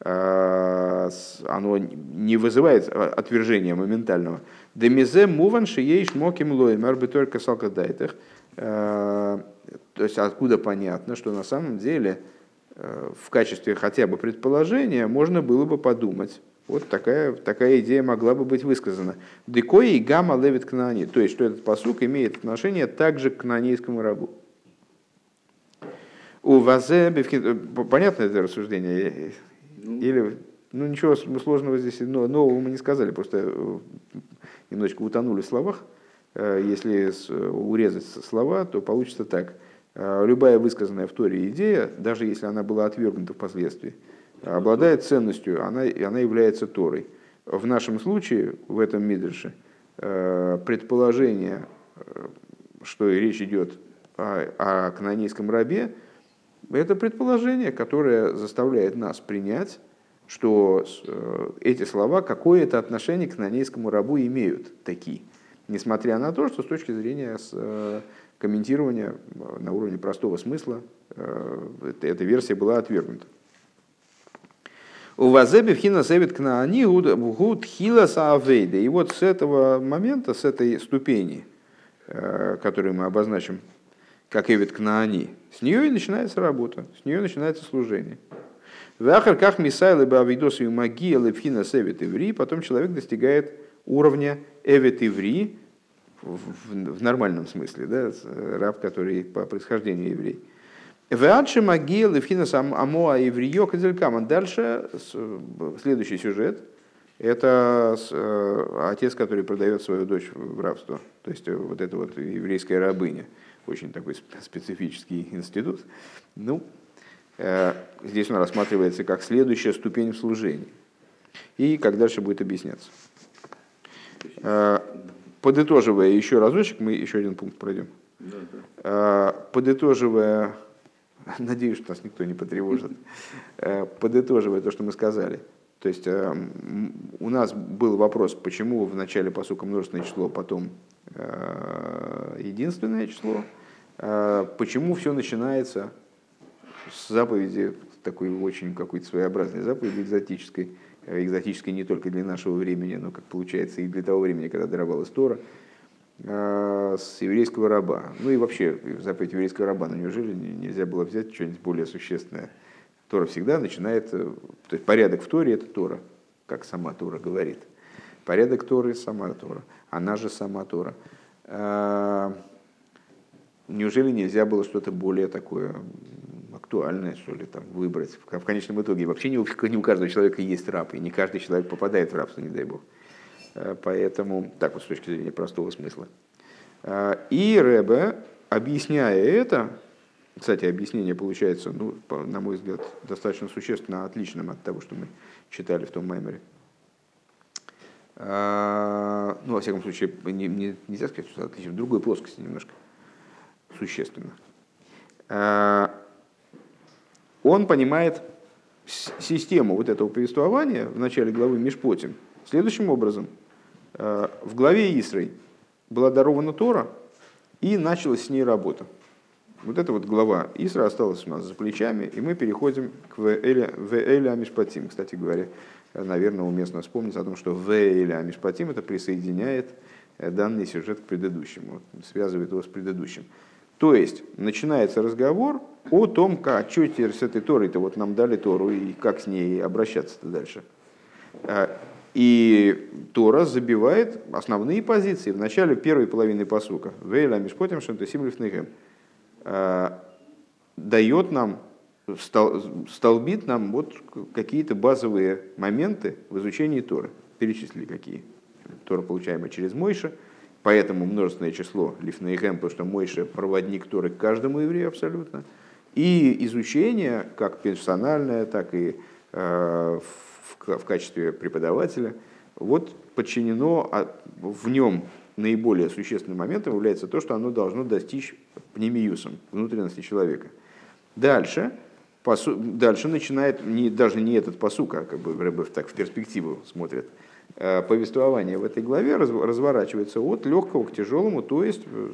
а, 0.05 1.09
оно 1.47 1.77
не 1.77 2.36
вызывает 2.38 2.89
отвержения 2.89 3.75
моментального. 3.75 4.41
Демизе 4.75 5.27
муван 5.27 5.65
шиеш 5.65 6.13
моким 6.15 6.51
лоймер 6.51 6.95
бы 6.95 7.07
только 7.07 7.39
салкадайтах. 7.39 8.15
А, 8.57 9.41
то 9.93 10.03
есть 10.03 10.17
откуда 10.17 10.57
понятно, 10.57 11.15
что 11.15 11.31
на 11.31 11.43
самом 11.43 11.77
деле 11.77 12.21
э, 12.75 13.12
в 13.17 13.29
качестве 13.29 13.75
хотя 13.75 14.07
бы 14.07 14.17
предположения 14.17 15.07
можно 15.07 15.41
было 15.41 15.65
бы 15.65 15.77
подумать, 15.77 16.41
вот 16.67 16.88
такая, 16.88 17.34
такая 17.34 17.80
идея 17.80 18.04
могла 18.04 18.36
бы 18.36 18.45
быть 18.45 18.63
высказана. 18.63 19.15
Декои 19.47 19.95
и 19.95 19.99
гамма 19.99 20.41
левит 20.41 20.65
кнани. 20.65 21.06
То 21.06 21.19
есть, 21.19 21.34
что 21.34 21.43
этот 21.43 21.63
посук 21.63 22.04
имеет 22.04 22.38
отношение 22.38 22.88
также 22.88 23.30
к 23.30 23.38
кнанейскому 23.38 24.02
рабу. 24.02 24.30
У 26.41 26.60
вазе 26.60 27.12
понятно 27.89 28.23
это 28.23 28.41
рассуждение? 28.41 29.34
Ну. 29.78 29.99
Или 29.99 30.38
ну 30.71 30.88
ничего 30.88 31.15
сложного 31.15 31.78
здесь 31.78 31.99
нового 31.99 32.60
мы 32.60 32.71
не 32.71 32.78
сказали, 32.78 33.12
просто 33.12 33.82
немножечко 34.69 35.04
утонули 35.04 35.41
в 35.41 35.45
словах. 35.45 35.84
Если 36.36 37.13
урезать 37.49 38.06
слова, 38.06 38.65
то 38.65 38.82
получится 38.82 39.23
так. 39.23 39.54
Любая 39.95 40.58
высказанная 40.58 41.06
в 41.06 41.12
Торе 41.12 41.47
идея, 41.49 41.89
даже 41.99 42.26
если 42.26 42.47
она 42.47 42.63
была 42.63 42.86
отвергнута 42.86 43.34
впоследствии, 43.34 43.93
обладает 44.43 45.03
ценностью, 45.03 45.65
она, 45.65 45.82
она 45.82 46.19
является 46.19 46.67
Торой. 46.67 47.08
В 47.45 47.65
нашем 47.65 47.99
случае, 47.99 48.56
в 48.67 48.79
этом 48.79 49.03
Мидрше, 49.03 49.53
предположение, 49.97 51.65
что 52.84 53.10
речь 53.10 53.41
идет 53.41 53.73
о, 54.17 54.47
о 54.58 54.91
канонийском 54.91 55.51
рабе, 55.51 55.93
это 56.71 56.95
предположение, 56.95 57.71
которое 57.71 58.34
заставляет 58.34 58.95
нас 58.95 59.19
принять, 59.19 59.79
что 60.27 60.86
э, 61.06 61.49
эти 61.62 61.84
слова 61.84 62.21
какое-то 62.21 62.79
отношение 62.79 63.27
к 63.27 63.36
канонейскому 63.36 63.89
рабу 63.89 64.17
имеют 64.17 64.84
такие. 64.84 65.21
Несмотря 65.67 66.17
на 66.17 66.32
то, 66.32 66.47
что 66.47 66.63
с 66.63 66.65
точки 66.65 66.91
зрения 66.91 67.38
э, 67.51 68.01
комментирования 68.39 69.15
э, 69.36 69.60
на 69.60 69.71
уровне 69.73 69.97
простого 69.97 70.38
смысла 70.38 70.82
эта 72.01 72.23
версия 72.23 72.56
была 72.56 72.77
отвергнута. 72.79 73.27
У 75.23 75.29
Вазеби 75.29 75.73
вхина 75.73 76.03
севит 76.03 76.33
кнаани 76.33 76.83
гуд 76.83 77.63
хила 77.63 78.07
саавейда. 78.07 78.75
И 78.75 78.89
вот 78.89 79.13
с 79.13 79.21
этого 79.21 79.79
момента, 79.79 80.33
с 80.33 80.43
этой 80.43 80.77
ступени, 80.81 81.45
которую 82.07 82.93
мы 82.93 83.05
обозначим 83.05 83.62
как 84.27 84.49
Эвид 84.49 84.73
Кнаани, 84.73 85.29
с 85.57 85.62
нее 85.62 85.88
и 85.88 85.91
начинается 85.91 86.41
работа, 86.41 86.83
с 87.01 87.05
нее 87.05 87.21
начинается 87.21 87.63
служение. 87.63 88.17
В 88.99 89.07
Ахарках 89.07 89.59
Мисайлы 89.59 90.05
Бавидос 90.05 90.59
и 90.59 90.67
Магия 90.67 91.19
Лепхина 91.19 91.63
Севит 91.63 92.03
Иври, 92.03 92.33
потом 92.33 92.59
человек 92.59 92.91
достигает 92.91 93.53
уровня 93.86 94.39
Эвит 94.65 95.01
Иври, 95.01 95.57
в, 96.21 97.01
нормальном 97.01 97.47
смысле, 97.47 97.86
да, 97.86 98.12
раб, 98.57 98.81
который 98.81 99.23
по 99.23 99.45
происхождению 99.45 100.09
еврей. 100.09 100.43
Веадши 101.09 101.61
магия 101.61 102.07
левхина 102.07 102.45
сам 102.45 102.73
амоа 102.73 103.19
евриё 103.19 103.67
кадзелькаман. 103.67 104.25
Дальше 104.25 104.89
следующий 105.81 106.17
сюжет. 106.17 106.61
Это 107.19 107.95
э, 108.11 108.89
отец, 108.91 109.15
который 109.15 109.43
продает 109.43 109.81
свою 109.81 110.05
дочь 110.05 110.29
в 110.33 110.59
рабство. 110.59 110.99
То 111.21 111.31
есть 111.31 111.47
э, 111.47 111.55
вот 111.55 111.79
эта 111.79 111.95
вот 111.95 112.17
еврейская 112.17 112.79
рабыня 112.79 113.25
очень 113.67 113.93
такой 113.93 114.15
специфический 114.41 115.29
институт. 115.31 115.81
Ну, 116.35 116.63
э, 117.37 117.73
здесь 118.03 118.29
он 118.31 118.37
рассматривается 118.37 119.03
как 119.03 119.21
следующая 119.21 119.73
ступень 119.73 120.11
в 120.11 120.17
служении. 120.17 120.67
И 121.57 121.77
как 121.77 121.97
дальше 121.97 122.21
будет 122.21 122.41
объясняться. 122.41 122.89
Подытоживая 125.41 126.09
еще 126.09 126.39
разочек, 126.39 126.79
мы 126.79 126.93
еще 126.93 127.19
один 127.19 127.35
пункт 127.35 127.57
пройдем. 127.57 127.87
Подытоживая, 128.81 130.55
надеюсь, 131.39 131.77
что 131.77 131.89
нас 131.89 132.03
никто 132.03 132.23
не 132.23 132.33
потревожит, 132.33 132.91
подытоживая 133.99 134.62
то, 134.62 134.71
что 134.71 134.83
мы 134.83 134.91
сказали. 134.91 135.39
То 135.79 135.89
есть 135.89 136.07
у 136.07 137.29
нас 137.29 137.53
был 137.53 137.97
вопрос, 137.97 138.33
почему 138.36 138.86
в 138.86 138.95
начале 138.95 139.31
посука 139.31 139.65
множественное 139.65 140.05
число, 140.05 140.29
потом 140.29 140.69
Э, 141.15 142.38
единственное 142.39 143.07
число. 143.07 143.43
Э, 143.97 144.45
почему 144.57 144.95
все 144.95 145.13
начинается 145.13 145.91
с 146.91 147.09
заповеди, 147.09 147.73
такой 148.03 148.29
очень 148.29 148.73
какой-то 148.73 149.05
своеобразной 149.05 149.62
заповеди 149.62 150.01
экзотической, 150.01 150.71
э, 151.05 151.23
экзотической 151.23 151.73
не 151.73 151.83
только 151.83 152.09
для 152.09 152.23
нашего 152.23 152.55
времени, 152.55 152.95
но, 152.95 153.12
как 153.12 153.23
получается, 153.25 153.81
и 153.81 153.88
для 153.88 154.01
того 154.01 154.21
времени, 154.21 154.47
когда 154.47 154.67
даровалась 154.67 155.09
Тора, 155.09 155.39
с 156.19 157.17
еврейского 157.21 157.69
раба. 157.69 158.13
Ну 158.19 158.30
и 158.30 158.38
вообще, 158.38 158.80
заповедь 158.99 159.34
еврейского 159.34 159.67
раба, 159.67 159.88
но 159.88 159.95
неужели 159.95 160.34
нельзя 160.34 160.86
было 160.86 161.04
взять 161.04 161.34
что-нибудь 161.34 161.60
более 161.60 161.86
существенное? 161.86 162.49
Тора 163.10 163.26
всегда 163.26 163.60
начинает, 163.60 164.12
то 164.12 164.36
есть 164.71 164.86
порядок 164.86 165.21
в 165.21 165.28
Торе– 165.28 165.54
это 165.56 165.65
Тора, 165.65 165.99
как 166.45 166.65
сама 166.65 166.93
Тора 166.93 167.19
говорит. 167.19 167.60
Порядок 168.26 168.63
Торы– 168.63 168.93
сама 168.95 169.34
Тора 169.34 169.63
она 169.93 170.15
же 170.15 170.30
сама 170.30 170.65
Тора. 170.65 170.95
А, 171.45 172.36
неужели 173.67 174.12
нельзя 174.12 174.45
было 174.45 174.63
что-то 174.63 174.91
более 174.91 175.28
такое 175.28 175.76
актуальное, 176.54 177.15
что 177.15 177.36
ли, 177.36 177.45
там, 177.45 177.63
выбрать? 177.71 178.17
В 178.26 178.43
конечном 178.43 178.82
итоге 178.82 179.06
вообще 179.06 179.30
не 179.30 179.38
у, 179.38 179.45
не 179.63 179.78
у 179.78 179.82
каждого 179.82 180.10
человека 180.10 180.41
есть 180.41 180.67
раб, 180.69 180.93
и 180.93 180.99
не 180.99 181.12
каждый 181.12 181.39
человек 181.39 181.69
попадает 181.69 182.12
в 182.12 182.15
рабство, 182.15 182.41
не 182.41 182.49
дай 182.49 182.63
бог. 182.63 182.82
А, 183.55 183.75
поэтому, 183.75 184.51
так 184.59 184.73
вот 184.73 184.83
с 184.83 184.85
точки 184.85 185.09
зрения 185.09 185.31
простого 185.31 185.69
смысла. 185.71 186.07
А, 186.83 187.25
и 187.29 187.59
Рэбе, 187.59 188.17
объясняя 188.49 189.15
это, 189.15 189.69
кстати, 190.39 190.65
объяснение 190.65 191.15
получается, 191.15 191.71
ну, 191.71 191.95
на 192.09 192.39
мой 192.39 192.55
взгляд, 192.55 192.81
достаточно 193.03 193.47
существенно 193.47 194.05
отличным 194.05 194.49
от 194.49 194.61
того, 194.63 194.81
что 194.81 194.95
мы 194.95 195.07
читали 195.49 195.85
в 195.85 195.91
том 195.91 196.07
маймере. 196.07 196.41
А, 198.15 199.39
ну, 199.45 199.53
во 199.53 199.61
всяком 199.61 199.81
случае, 199.81 200.13
не, 200.23 200.47
не, 200.47 200.75
нельзя 200.87 201.07
сказать, 201.07 201.29
что 201.29 201.45
отличие, 201.45 201.71
в 201.71 201.75
другой 201.75 201.99
плоскости 201.99 202.39
немножко, 202.41 202.71
существенно. 203.77 204.31
Он 207.43 207.67
понимает 207.67 208.21
систему 208.85 209.75
вот 209.75 209.89
этого 209.89 210.09
повествования 210.09 210.85
в 210.85 210.99
начале 210.99 211.31
главы 211.31 211.57
Мишпотим 211.57 212.15
следующим 212.53 212.89
образом. 212.89 213.27
А, 213.95 214.29
в 214.43 214.53
главе 214.53 214.99
Исрой 214.99 215.31
была 215.89 216.11
дарована 216.11 216.53
Тора, 216.53 216.87
и 217.61 217.77
началась 217.77 218.25
с 218.25 218.29
ней 218.29 218.43
работа. 218.43 218.85
Вот 219.63 219.77
эта 219.77 219.91
вот 219.91 220.05
глава 220.05 220.49
Исра 220.55 220.85
осталась 220.85 221.25
у 221.25 221.29
нас 221.29 221.43
за 221.43 221.55
плечами, 221.55 222.05
и 222.05 222.21
мы 222.21 222.35
переходим 222.35 222.91
к 223.09 223.17
Веэля 223.17 224.35
Мишпатим, 224.35 224.89
кстати 224.89 225.15
говоря 225.15 225.47
наверное, 225.93 226.43
уместно 226.43 226.81
вспомнить 226.81 227.15
о 227.15 227.23
том, 227.23 227.35
что 227.35 227.53
В 227.53 227.71
или 227.71 228.11
Амишпатим 228.11 228.69
это 228.69 228.81
присоединяет 228.81 229.69
э, 230.17 230.31
данный 230.31 230.65
сюжет 230.65 230.99
к 230.99 231.03
предыдущему, 231.03 231.81
связывает 232.03 232.51
его 232.51 232.61
с 232.61 232.65
предыдущим. 232.65 233.25
То 233.77 233.93
есть 233.93 234.23
начинается 234.37 235.01
разговор 235.01 235.61
о 235.91 236.07
том, 236.07 236.37
как, 236.37 236.71
что 236.71 236.87
теперь 236.87 237.13
с 237.13 237.21
этой 237.21 237.41
Торой-то 237.41 237.79
вот 237.79 237.97
нам 237.97 238.15
дали 238.15 238.37
Тору 238.37 238.71
и 238.71 238.93
как 238.93 239.19
с 239.19 239.27
ней 239.27 239.61
обращаться-то 239.61 240.27
дальше. 240.27 240.63
И 242.13 242.89
Тора 243.13 243.45
забивает 243.45 244.21
основные 244.32 244.84
позиции 244.84 245.32
в 245.32 245.38
начале 245.38 245.76
первой 245.76 246.08
половины 246.08 246.45
посука. 246.45 246.93
Вейла 247.04 247.39
Мишпотим 247.39 247.82
Шантасим 247.82 248.32
э, 249.45 249.89
дает 250.78 251.32
нам 251.32 251.60
столбит 252.89 253.47
нам 253.47 253.71
вот 253.71 253.95
какие-то 254.34 254.76
базовые 254.76 255.41
моменты 255.58 256.17
в 256.30 256.38
изучении 256.39 256.82
Торы. 256.82 257.10
Перечислили 257.39 257.86
какие. 257.86 258.23
Тора, 258.86 259.02
получаемая 259.02 259.49
через 259.49 259.73
Мойша, 259.73 260.12
поэтому 260.62 261.06
множественное 261.06 261.52
число 261.52 261.95
Лифнейхем, 262.02 262.56
потому 262.56 262.71
что 262.71 262.86
Мойша 262.86 263.26
проводник 263.26 263.88
Торы 263.88 264.10
к 264.10 264.17
каждому 264.17 264.60
еврею 264.60 264.89
абсолютно. 264.89 265.43
И 265.95 266.38
изучение, 266.45 267.28
как 267.36 267.62
персональное, 267.62 268.45
так 268.45 268.73
и 268.73 268.95
э, 269.32 269.99
в, 270.43 270.77
в 270.77 270.86
качестве 270.86 271.32
преподавателя, 271.32 272.15
вот 272.56 272.95
подчинено, 273.15 273.88
а 273.91 274.15
в 274.38 274.69
нем 274.69 275.06
наиболее 275.36 275.89
существенным 275.89 276.38
моментом 276.38 276.75
является 276.75 277.08
то, 277.08 277.19
что 277.19 277.36
оно 277.36 277.49
должно 277.49 277.84
достичь 277.84 278.36
пнемиюсом, 278.73 279.38
внутренности 279.51 280.01
человека. 280.01 280.47
Дальше 281.15 281.71
посу, 282.23 282.56
дальше 282.56 283.08
начинает, 283.08 283.65
не, 283.65 283.89
даже 283.89 284.21
не 284.21 284.34
этот 284.34 284.60
посук, 284.60 284.95
а 284.95 285.03
как 285.03 285.19
бы 285.19 285.34
Рэбе 285.34 285.63
так 285.65 285.88
в 285.88 285.93
перспективу 285.93 286.62
смотрит, 286.65 287.08
э, 287.56 287.82
повествование 287.82 288.58
в 288.58 288.63
этой 288.63 288.84
главе 288.84 289.17
разворачивается 289.17 290.19
от 290.21 290.45
легкого 290.45 290.84
к 290.86 290.91
тяжелому, 290.93 291.41
то 291.41 291.63
есть 291.63 291.82
э, 291.86 292.11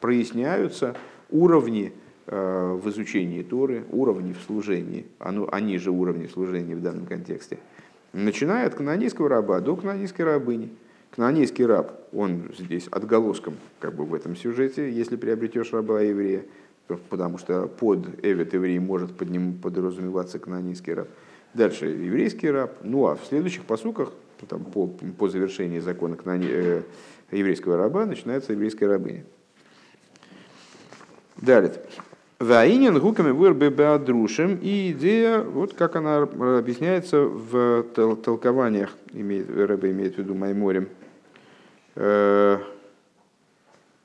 проясняются 0.00 0.96
уровни 1.30 1.92
в 2.26 2.88
изучении 2.88 3.42
Торы, 3.42 3.84
уровни 3.90 4.32
в 4.32 4.40
служении, 4.46 5.06
они 5.18 5.78
же 5.78 5.90
уровни 5.90 6.26
служения 6.26 6.74
в 6.74 6.82
данном 6.82 7.06
контексте, 7.06 7.58
начиная 8.12 8.66
от 8.66 8.74
канонийского 8.74 9.28
раба 9.28 9.60
до 9.60 9.76
канонийской 9.76 10.24
рабыни. 10.24 10.70
Канонийский 11.14 11.64
раб, 11.64 12.08
он 12.12 12.50
здесь 12.58 12.88
отголоском 12.88 13.54
как 13.80 13.94
бы 13.94 14.04
в 14.04 14.14
этом 14.14 14.36
сюжете, 14.36 14.90
если 14.90 15.16
приобретешь 15.16 15.72
раба 15.72 16.00
еврея, 16.02 16.44
потому 17.08 17.38
что 17.38 17.68
под 17.68 18.06
Эвет 18.22 18.52
еврей 18.54 18.78
может 18.78 19.16
под 19.16 19.30
ним 19.30 19.54
подразумеваться 19.54 20.38
канонийский 20.38 20.92
раб. 20.94 21.08
Дальше 21.54 21.86
еврейский 21.86 22.50
раб. 22.50 22.76
Ну 22.82 23.06
а 23.06 23.16
в 23.16 23.24
следующих 23.24 23.64
посуках, 23.64 24.12
там, 24.48 24.64
по, 24.64 24.88
по 24.88 25.28
завершении 25.28 25.78
закона 25.78 26.16
канони, 26.16 26.48
э, 26.50 26.82
еврейского 27.30 27.78
раба, 27.78 28.04
начинается 28.04 28.52
еврейская 28.52 28.86
рабыня. 28.86 29.24
Далее. 31.36 31.72
Ваинин 32.38 32.98
гуками 32.98 33.30
вырбе 33.30 33.70
беадрушем. 33.70 34.58
И 34.60 34.92
идея, 34.92 35.40
вот 35.40 35.72
как 35.72 35.96
она 35.96 36.22
объясняется 36.22 37.22
в 37.22 37.82
толкованиях, 37.84 38.94
имеет, 39.12 39.48
Рэбе 39.48 39.90
имеет 39.92 40.16
в 40.16 40.18
виду 40.18 40.34
Майморем, 40.34 40.88
э, 41.94 42.58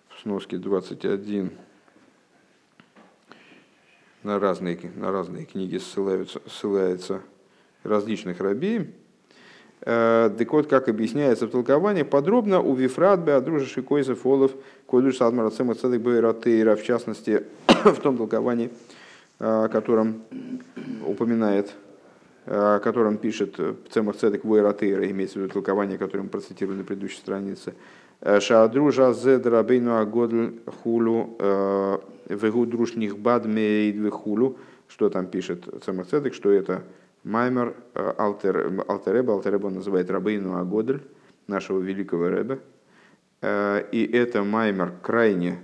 в 0.09 0.21
сноске 0.21 0.57
21 0.57 1.51
на 4.23 4.39
разные, 4.39 4.79
на 4.95 5.11
разные 5.11 5.45
книги 5.45 5.77
ссылаются, 5.77 6.41
ссылается 6.47 7.21
различных 7.83 8.39
рабей. 8.39 8.95
Э, 9.83 10.29
так 10.37 10.53
вот, 10.53 10.67
как 10.67 10.89
объясняется 10.89 11.47
в 11.47 11.51
толковании, 11.51 12.03
подробно 12.03 12.61
у 12.61 12.75
Вифрат 12.75 13.21
Беадружа 13.21 13.65
Шикойзев 13.65 14.25
Олов 14.25 14.51
Койдуш 14.85 15.17
Садмара 15.17 15.49
Цема 15.49 15.73
Цедек 15.73 16.01
Бейратейра, 16.01 16.75
в 16.75 16.83
частности, 16.83 17.43
в 17.67 17.99
том 17.99 18.17
толковании, 18.17 18.69
о 19.39 19.69
котором 19.69 20.21
упоминает, 21.05 21.73
о 22.45 22.79
котором 22.79 23.17
пишет 23.17 23.59
Цемах 23.89 24.17
Цедек 24.17 24.45
Бейратейра, 24.45 25.09
имеется 25.09 25.39
в 25.39 25.41
виду 25.41 25.53
толкование, 25.53 25.97
которое 25.97 26.23
мы 26.23 26.29
процитировали 26.29 26.77
на 26.77 26.83
предыдущей 26.83 27.17
странице. 27.17 27.73
Шаадружа 28.39 29.13
Зедра 29.13 29.63
Бейну 29.63 29.97
Агодль 29.97 30.59
Хулу 30.83 31.37
э, 31.39 31.97
Вегу 32.29 32.67
Друшних 32.67 33.17
Бад 33.17 33.47
Мейд 33.47 33.95
Вехулу, 33.95 34.59
что 34.87 35.09
там 35.09 35.25
пишет 35.25 35.63
Цемах 35.83 36.05
Цедек, 36.05 36.35
что 36.35 36.51
это 36.51 36.83
Маймер 37.23 37.75
э, 37.93 38.13
Алтер, 38.17 38.83
Алтереба, 38.87 39.33
Алтереба 39.33 39.67
он 39.67 39.75
называет 39.75 40.09
Рабейну 40.09 40.57
Агодль, 40.57 41.01
нашего 41.47 41.79
великого 41.79 42.29
Рэба. 42.29 42.59
Э, 43.41 43.83
и 43.91 44.03
это 44.05 44.43
Маймер 44.43 44.93
крайне 45.03 45.59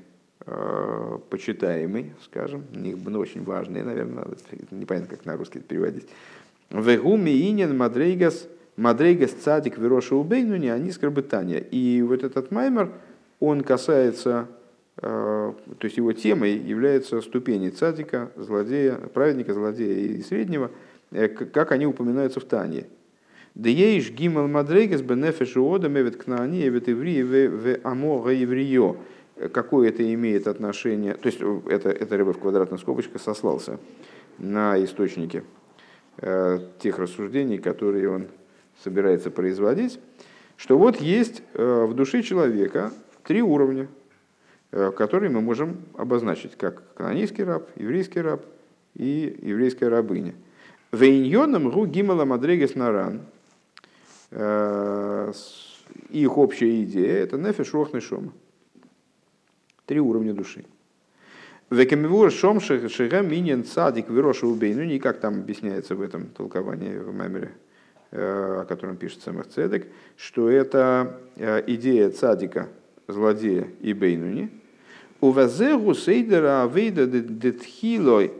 э, 0.45 1.17
почитаемый, 1.29 2.13
скажем, 2.23 2.63
ну, 2.71 3.19
очень 3.19 3.43
важный, 3.43 3.81
наверное, 3.81 4.27
непонятно, 4.69 5.15
как 5.15 5.25
на 5.25 5.35
русский 5.35 5.59
это 5.59 5.67
переводить. 5.67 6.07
Вегу 6.69 7.17
Миинин 7.17 7.75
Мадрейгас, 7.75 8.47
Мадрейгас 8.75 9.31
Цадик 9.31 9.79
Вероша 9.79 10.15
Убейну 10.15 10.57
не 10.57 10.69
они 10.69 10.91
скорбытания. 10.91 11.59
И 11.59 12.03
вот 12.03 12.23
этот 12.23 12.51
Маймер, 12.51 12.91
он 13.39 13.61
касается 13.61 14.47
то 14.99 15.53
есть 15.83 15.97
его 15.97 16.11
темой 16.11 16.57
является 16.57 17.21
ступени 17.21 17.69
цадика, 17.69 18.31
злодея, 18.35 18.95
праведника, 18.95 19.53
злодея 19.53 19.93
и 19.93 20.23
среднего– 20.23 20.71
Э, 20.81 20.85
как 21.11 21.71
они 21.71 21.85
упоминаются 21.85 22.39
в 22.39 22.45
Тане. 22.45 22.85
Дееш 23.57 24.11
гимал 24.11 24.47
мадрегес 24.47 25.01
бенефеш 25.01 25.57
ода 25.57 25.89
мевет 25.89 26.17
кнаани 26.17 26.67
эвет 26.67 26.89
иври 26.89 27.23
в 27.23 27.79
амога 27.83 28.29
еврио. 28.29 28.97
Какое 29.51 29.89
это 29.89 30.13
имеет 30.13 30.47
отношение, 30.47 31.13
то 31.15 31.27
есть 31.27 31.39
э, 31.41 31.61
это, 31.69 31.89
это 31.89 32.17
рыба 32.17 32.33
в 32.33 32.39
квадратных 32.39 32.79
скобочках 32.79 33.21
сослался 33.21 33.79
на 34.39 34.83
источники 34.83 35.43
э, 36.17 36.59
тех 36.79 36.97
рассуждений, 36.97 37.57
которые 37.59 38.09
он 38.09 38.27
собирается 38.83 39.29
производить, 39.29 39.99
что 40.55 40.77
вот 40.77 41.01
есть 41.01 41.43
э, 41.53 41.85
в 41.87 41.93
душе 41.93 42.23
человека 42.23 42.91
три 43.23 43.43
уровня, 43.43 43.87
э, 44.71 44.91
которые 44.91 45.29
мы 45.29 45.41
можем 45.41 45.77
обозначить 45.95 46.55
как 46.55 46.93
канонийский 46.95 47.43
раб, 47.43 47.69
еврейский 47.75 48.21
раб 48.21 48.43
и 48.95 49.37
еврейская 49.41 49.89
рабыня– 49.89 50.35
Вейньоном 50.91 51.69
ру 51.69 51.85
гимала 51.85 52.25
мадрегес 52.25 52.75
наран. 52.75 53.21
Э, 54.31 55.31
их 56.09 56.37
общая 56.37 56.83
идея– 56.83 57.13
это 57.23 57.37
нефиш 57.37 57.73
рохный 57.73 58.01
шома. 58.01 58.31
Три 59.85 59.99
уровня 59.99 60.33
души. 60.33 60.65
Векамивур 61.69 62.31
шом 62.31 62.61
шига 62.61 63.21
минин 63.21 63.65
цадик 63.65 64.09
вироша 64.09 64.47
убей. 64.47 64.73
Ну, 64.73 64.83
не 64.83 64.99
как 64.99 65.19
там 65.19 65.39
объясняется 65.39 65.95
в 65.95 66.01
этом 66.01 66.27
толковании 66.27 66.97
в 66.97 67.13
Маймере, 67.13 67.51
э, 68.11 68.61
о 68.61 68.65
котором 68.65 68.95
пишет 68.95 69.21
Самых 69.21 69.47
Цедек, 69.47 69.87
что 70.15 70.49
это 70.49 71.19
э, 71.35 71.63
идея 71.67 72.09
цадика, 72.09 72.69
злодея 73.07 73.67
и 73.81 73.93
бейнуни– 73.93 74.49
Увазегу 75.19 75.95
сейдера 75.95 76.63
авейда 76.63 77.07
детхилой 77.07 78.33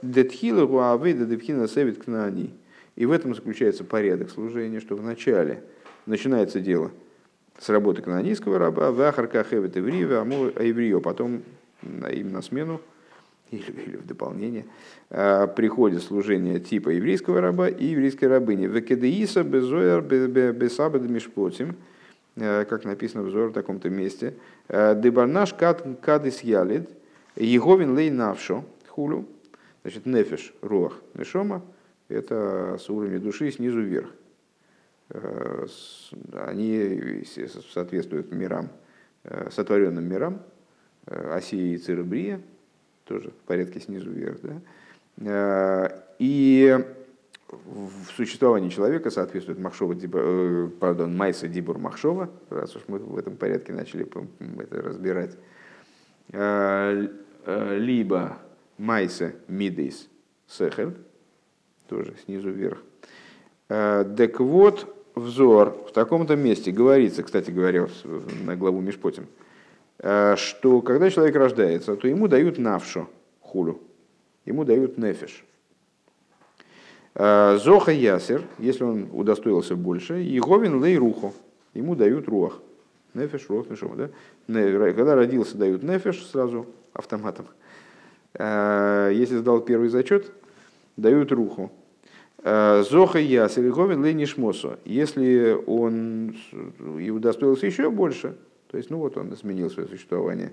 детхилу 0.00 0.80
авейда 0.80 1.26
детхина 1.26 1.68
севит 1.68 2.02
кнани. 2.02 2.50
И 2.96 3.04
в 3.04 3.12
этом 3.12 3.34
заключается 3.34 3.84
порядок 3.84 4.30
служения, 4.30 4.80
что 4.80 4.96
вначале 4.96 5.62
начинается 6.06 6.60
дело 6.60 6.90
с 7.58 7.68
работы 7.68 8.02
канонийского 8.02 8.58
раба, 8.58 8.92
в 8.92 9.00
ахарка 9.02 9.44
хевет 9.44 9.76
иврио, 9.76 10.22
а 10.22 10.64
иврио, 10.64 11.00
потом 11.00 11.42
им 11.82 12.32
на 12.32 12.40
смену 12.40 12.80
или, 13.50 13.70
или 13.86 13.96
в 13.96 14.06
дополнение 14.06 14.64
приходит 15.10 16.02
служение 16.02 16.60
типа 16.60 16.90
еврейского 16.90 17.42
раба 17.42 17.68
и 17.68 17.86
еврейской 17.88 18.24
рабыни. 18.24 18.66
Векедеиса 18.66 19.42
безоер 19.42 20.00
бесабад 20.00 21.02
мишпотим– 21.02 21.76
Э, 21.91 21.91
как 22.36 22.84
написано 22.84 23.22
в 23.22 23.30
Зор 23.30 23.50
в 23.50 23.52
таком-то 23.52 23.90
месте, 23.90 24.34
э, 24.68 24.94
«Дебарнаш 24.98 25.54
кадис 25.54 26.40
ялид, 26.40 26.88
еговин 27.36 27.96
лей 27.96 28.10
навшо, 28.10 28.64
хулю». 28.88 29.26
Значит, 29.82 30.06
нефиш, 30.06 30.54
руах, 30.62 31.00
нешома, 31.14 31.62
это 32.08 32.78
с 32.80 32.88
уровня 32.88 33.18
души 33.18 33.50
снизу 33.50 33.80
вверх. 33.80 34.10
Э, 35.10 35.66
они 36.34 37.24
соответствуют 37.72 38.32
мирам, 38.32 38.70
сотворенным 39.50 40.04
мирам, 40.04 40.42
Осия 41.06 41.74
и 41.74 41.78
Церебрия, 41.78 42.40
тоже 43.04 43.30
в 43.30 43.46
порядке 43.46 43.80
снизу 43.80 44.10
вверх. 44.10 44.38
Да? 45.16 46.04
И 46.18 46.84
в 47.52 48.10
существовании 48.16 48.70
человека 48.70 49.10
соответствует 49.10 49.58
Махшова, 49.58 49.94
э, 49.94 50.68
пардон, 50.80 51.16
Майса 51.16 51.48
Дибур 51.48 51.78
Махшова, 51.78 52.30
раз 52.48 52.74
уж 52.76 52.82
мы 52.88 52.98
в 52.98 53.18
этом 53.18 53.36
порядке 53.36 53.72
начали 53.72 54.06
это 54.06 54.82
разбирать, 54.82 55.36
э, 56.32 57.08
э, 57.44 57.78
либо 57.78 58.38
Майса 58.78 59.34
Мидейс 59.48 60.08
Сехер, 60.48 60.94
тоже 61.88 62.14
снизу 62.24 62.50
вверх. 62.50 62.78
Так 63.68 64.40
вот, 64.40 64.94
взор 65.14 65.76
в 65.88 65.92
таком-то 65.92 66.36
месте. 66.36 66.72
Говорится, 66.72 67.22
кстати 67.22 67.50
говоря, 67.50 67.86
на 68.44 68.56
главу 68.56 68.80
Мишпотим, 68.80 69.26
что 69.98 70.82
когда 70.84 71.10
человек 71.10 71.36
рождается, 71.36 71.96
то 71.96 72.08
ему 72.08 72.28
дают 72.28 72.58
навшу, 72.58 73.08
хулю, 73.40 73.80
ему 74.44 74.64
дают 74.64 74.98
нефиш– 74.98 75.44
Э, 75.51 75.51
Зоха 77.14 77.92
Ясер, 77.92 78.42
если 78.58 78.84
он 78.84 79.08
удостоился 79.12 79.76
больше, 79.76 80.22
и 80.24 80.40
Говин 80.40 80.82
Лей 80.82 80.96
Руху, 80.96 81.34
ему 81.74 81.94
дают 81.94 82.28
руах. 82.28 82.60
Нефеш, 83.14 83.48
руах, 83.48 83.68
нешома, 83.68 83.96
да? 83.96 84.10
Когда 84.92 85.14
родился, 85.14 85.58
дают 85.58 85.82
нефеш 85.82 86.24
сразу 86.24 86.66
автоматом. 86.94 87.46
Э, 88.34 89.10
если 89.12 89.36
сдал 89.36 89.60
первый 89.60 89.88
зачет, 89.88 90.32
дают 90.96 91.32
руху. 91.32 91.70
Э, 92.42 92.82
Зоха 92.88 93.18
Ясер, 93.18 93.66
и 93.66 93.70
Говин 93.70 94.02
Лей 94.02 94.14
Нишмосу. 94.14 94.78
Если 94.84 95.56
он 95.66 96.34
и 96.98 97.10
удостоился 97.10 97.66
еще 97.66 97.90
больше, 97.90 98.36
то 98.70 98.78
есть, 98.78 98.88
ну 98.88 98.98
вот 98.98 99.16
он 99.18 99.34
изменил 99.34 99.70
свое 99.70 99.88
существование, 99.88 100.52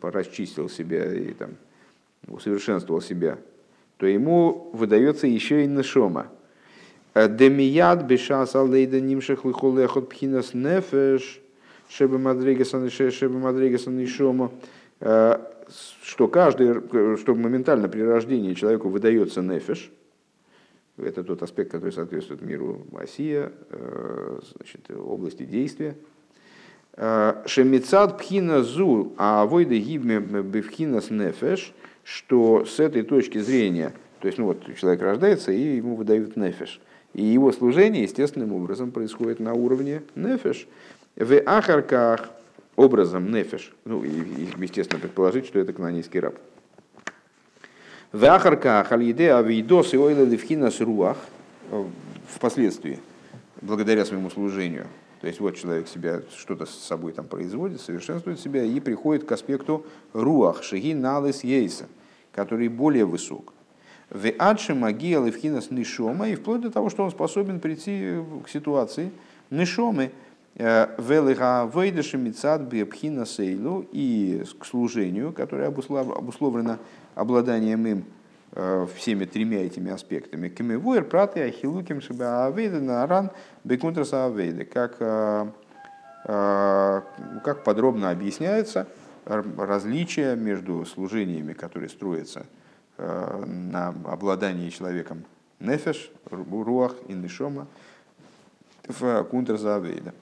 расчистил 0.00 0.70
себя 0.70 1.12
и 1.12 1.32
там 1.34 1.50
усовершенствовал 2.26 3.02
себя 3.02 3.38
то 3.96 4.06
ему 4.06 4.70
выдается 4.72 5.26
еще 5.26 5.64
и 5.64 5.68
нашома. 5.68 6.28
Демияд 7.14 8.04
бешас 8.04 8.56
алейда 8.56 9.00
нимшах 9.00 9.44
лихолехот 9.44 10.08
пхинас 10.08 10.52
нефеш, 10.52 11.40
шебе 11.88 12.18
мадригасан 12.18 12.90
шебе 12.90 13.38
мадригасан 13.38 13.96
нишома, 13.96 14.50
э, 15.00 15.38
что 16.02 16.26
каждый, 16.26 17.16
что 17.18 17.34
моментально 17.36 17.88
при 17.88 18.00
рождении 18.02 18.54
человеку 18.54 18.88
выдается 18.88 19.42
нефеш, 19.42 19.92
это 20.96 21.22
тот 21.22 21.42
аспект, 21.42 21.70
который 21.70 21.92
соответствует 21.92 22.42
миру 22.42 22.84
Асия, 22.96 23.52
э, 23.70 24.40
значит, 24.56 24.90
области 24.90 25.44
действия. 25.44 25.96
Э, 26.96 27.44
Шемицад 27.46 28.18
пхина 28.18 28.64
зу, 28.64 29.12
а 29.18 29.46
войда 29.46 29.76
гибме 29.76 30.18
бифхинас 30.18 31.10
нефеш– 31.10 31.72
что 32.04 32.64
с 32.64 32.78
этой 32.78 33.02
точки 33.02 33.38
зрения, 33.38 33.92
то 34.20 34.28
есть 34.28 34.38
ну 34.38 34.44
вот 34.44 34.62
человек 34.76 35.02
рождается 35.02 35.50
и 35.50 35.76
ему 35.76 35.96
выдают 35.96 36.36
нефеш, 36.36 36.80
и 37.14 37.24
его 37.24 37.50
служение 37.52 38.02
естественным 38.02 38.52
образом 38.52 38.90
происходит 38.90 39.40
на 39.40 39.54
уровне 39.54 40.02
нефеш. 40.14 40.68
В 41.16 41.40
ахарках 41.46 42.30
образом 42.76 43.30
нефеш, 43.32 43.72
ну 43.84 44.04
и, 44.04 44.10
естественно 44.58 45.00
предположить, 45.00 45.46
что 45.46 45.58
это 45.58 45.72
канонийский 45.72 46.20
раб. 46.20 46.36
В 48.12 48.24
ахарках 48.24 48.92
алиде 48.92 49.32
авидос 49.32 49.94
и 49.94 49.96
ойла 49.96 50.24
левхинас 50.24 50.80
руах 50.80 51.16
впоследствии, 52.28 52.98
благодаря 53.60 54.04
своему 54.04 54.30
служению, 54.30 54.86
то 55.24 55.28
есть 55.28 55.40
вот 55.40 55.56
человек 55.56 55.88
себя 55.88 56.20
что-то 56.36 56.66
с 56.66 56.74
собой 56.74 57.12
там 57.12 57.24
производит, 57.24 57.80
совершенствует 57.80 58.38
себя 58.38 58.62
и 58.62 58.78
приходит 58.78 59.24
к 59.24 59.32
аспекту 59.32 59.86
руах, 60.12 60.62
шиги 60.62 60.92
налыс 60.92 61.44
ейса. 61.44 61.86
который 62.30 62.68
более 62.68 63.06
высок. 63.06 63.54
В 64.10 64.30
адши 64.38 64.74
магия 64.74 65.24
левхинас 65.24 65.70
нишома, 65.70 66.28
и 66.28 66.34
вплоть 66.34 66.60
до 66.60 66.70
того, 66.70 66.90
что 66.90 67.04
он 67.04 67.10
способен 67.10 67.58
прийти 67.58 68.18
к 68.44 68.50
ситуации 68.50 69.12
нишомы, 69.48 70.10
сейлу, 73.24 73.86
и 73.92 74.44
к 74.58 74.66
служению, 74.66 75.32
которое 75.32 75.68
обусловлено 75.68 76.76
обладанием 77.14 77.86
им 77.86 77.98
э, 77.98 78.02
всеми 78.96 79.24
тремя 79.24 79.64
этими 79.64 79.90
аспектами. 79.90 80.48
Кемевуэр, 80.48 81.04
праты, 81.04 81.42
ахилуким, 81.42 82.00
шиба 82.00 82.46
авейда, 82.46 82.80
наран, 82.80 83.30
бекунтраса 83.64 84.26
авейда. 84.26 84.64
Как, 84.64 84.96
э, 85.00 85.46
э, 86.26 87.00
как 87.44 87.64
подробно 87.64 88.10
объясняется 88.10 88.86
различие 89.24 90.36
между 90.36 90.84
служениями, 90.84 91.54
которые 91.54 91.88
строятся 91.88 92.46
на 92.98 93.88
обладании 94.04 94.68
человеком 94.68 95.24
нефеш, 95.60 96.10
руах 96.30 96.94
и 97.08 97.14
нишома 97.14 97.66
в 98.86 99.24
кунтраса 99.24 99.76
авейда. 99.76 100.12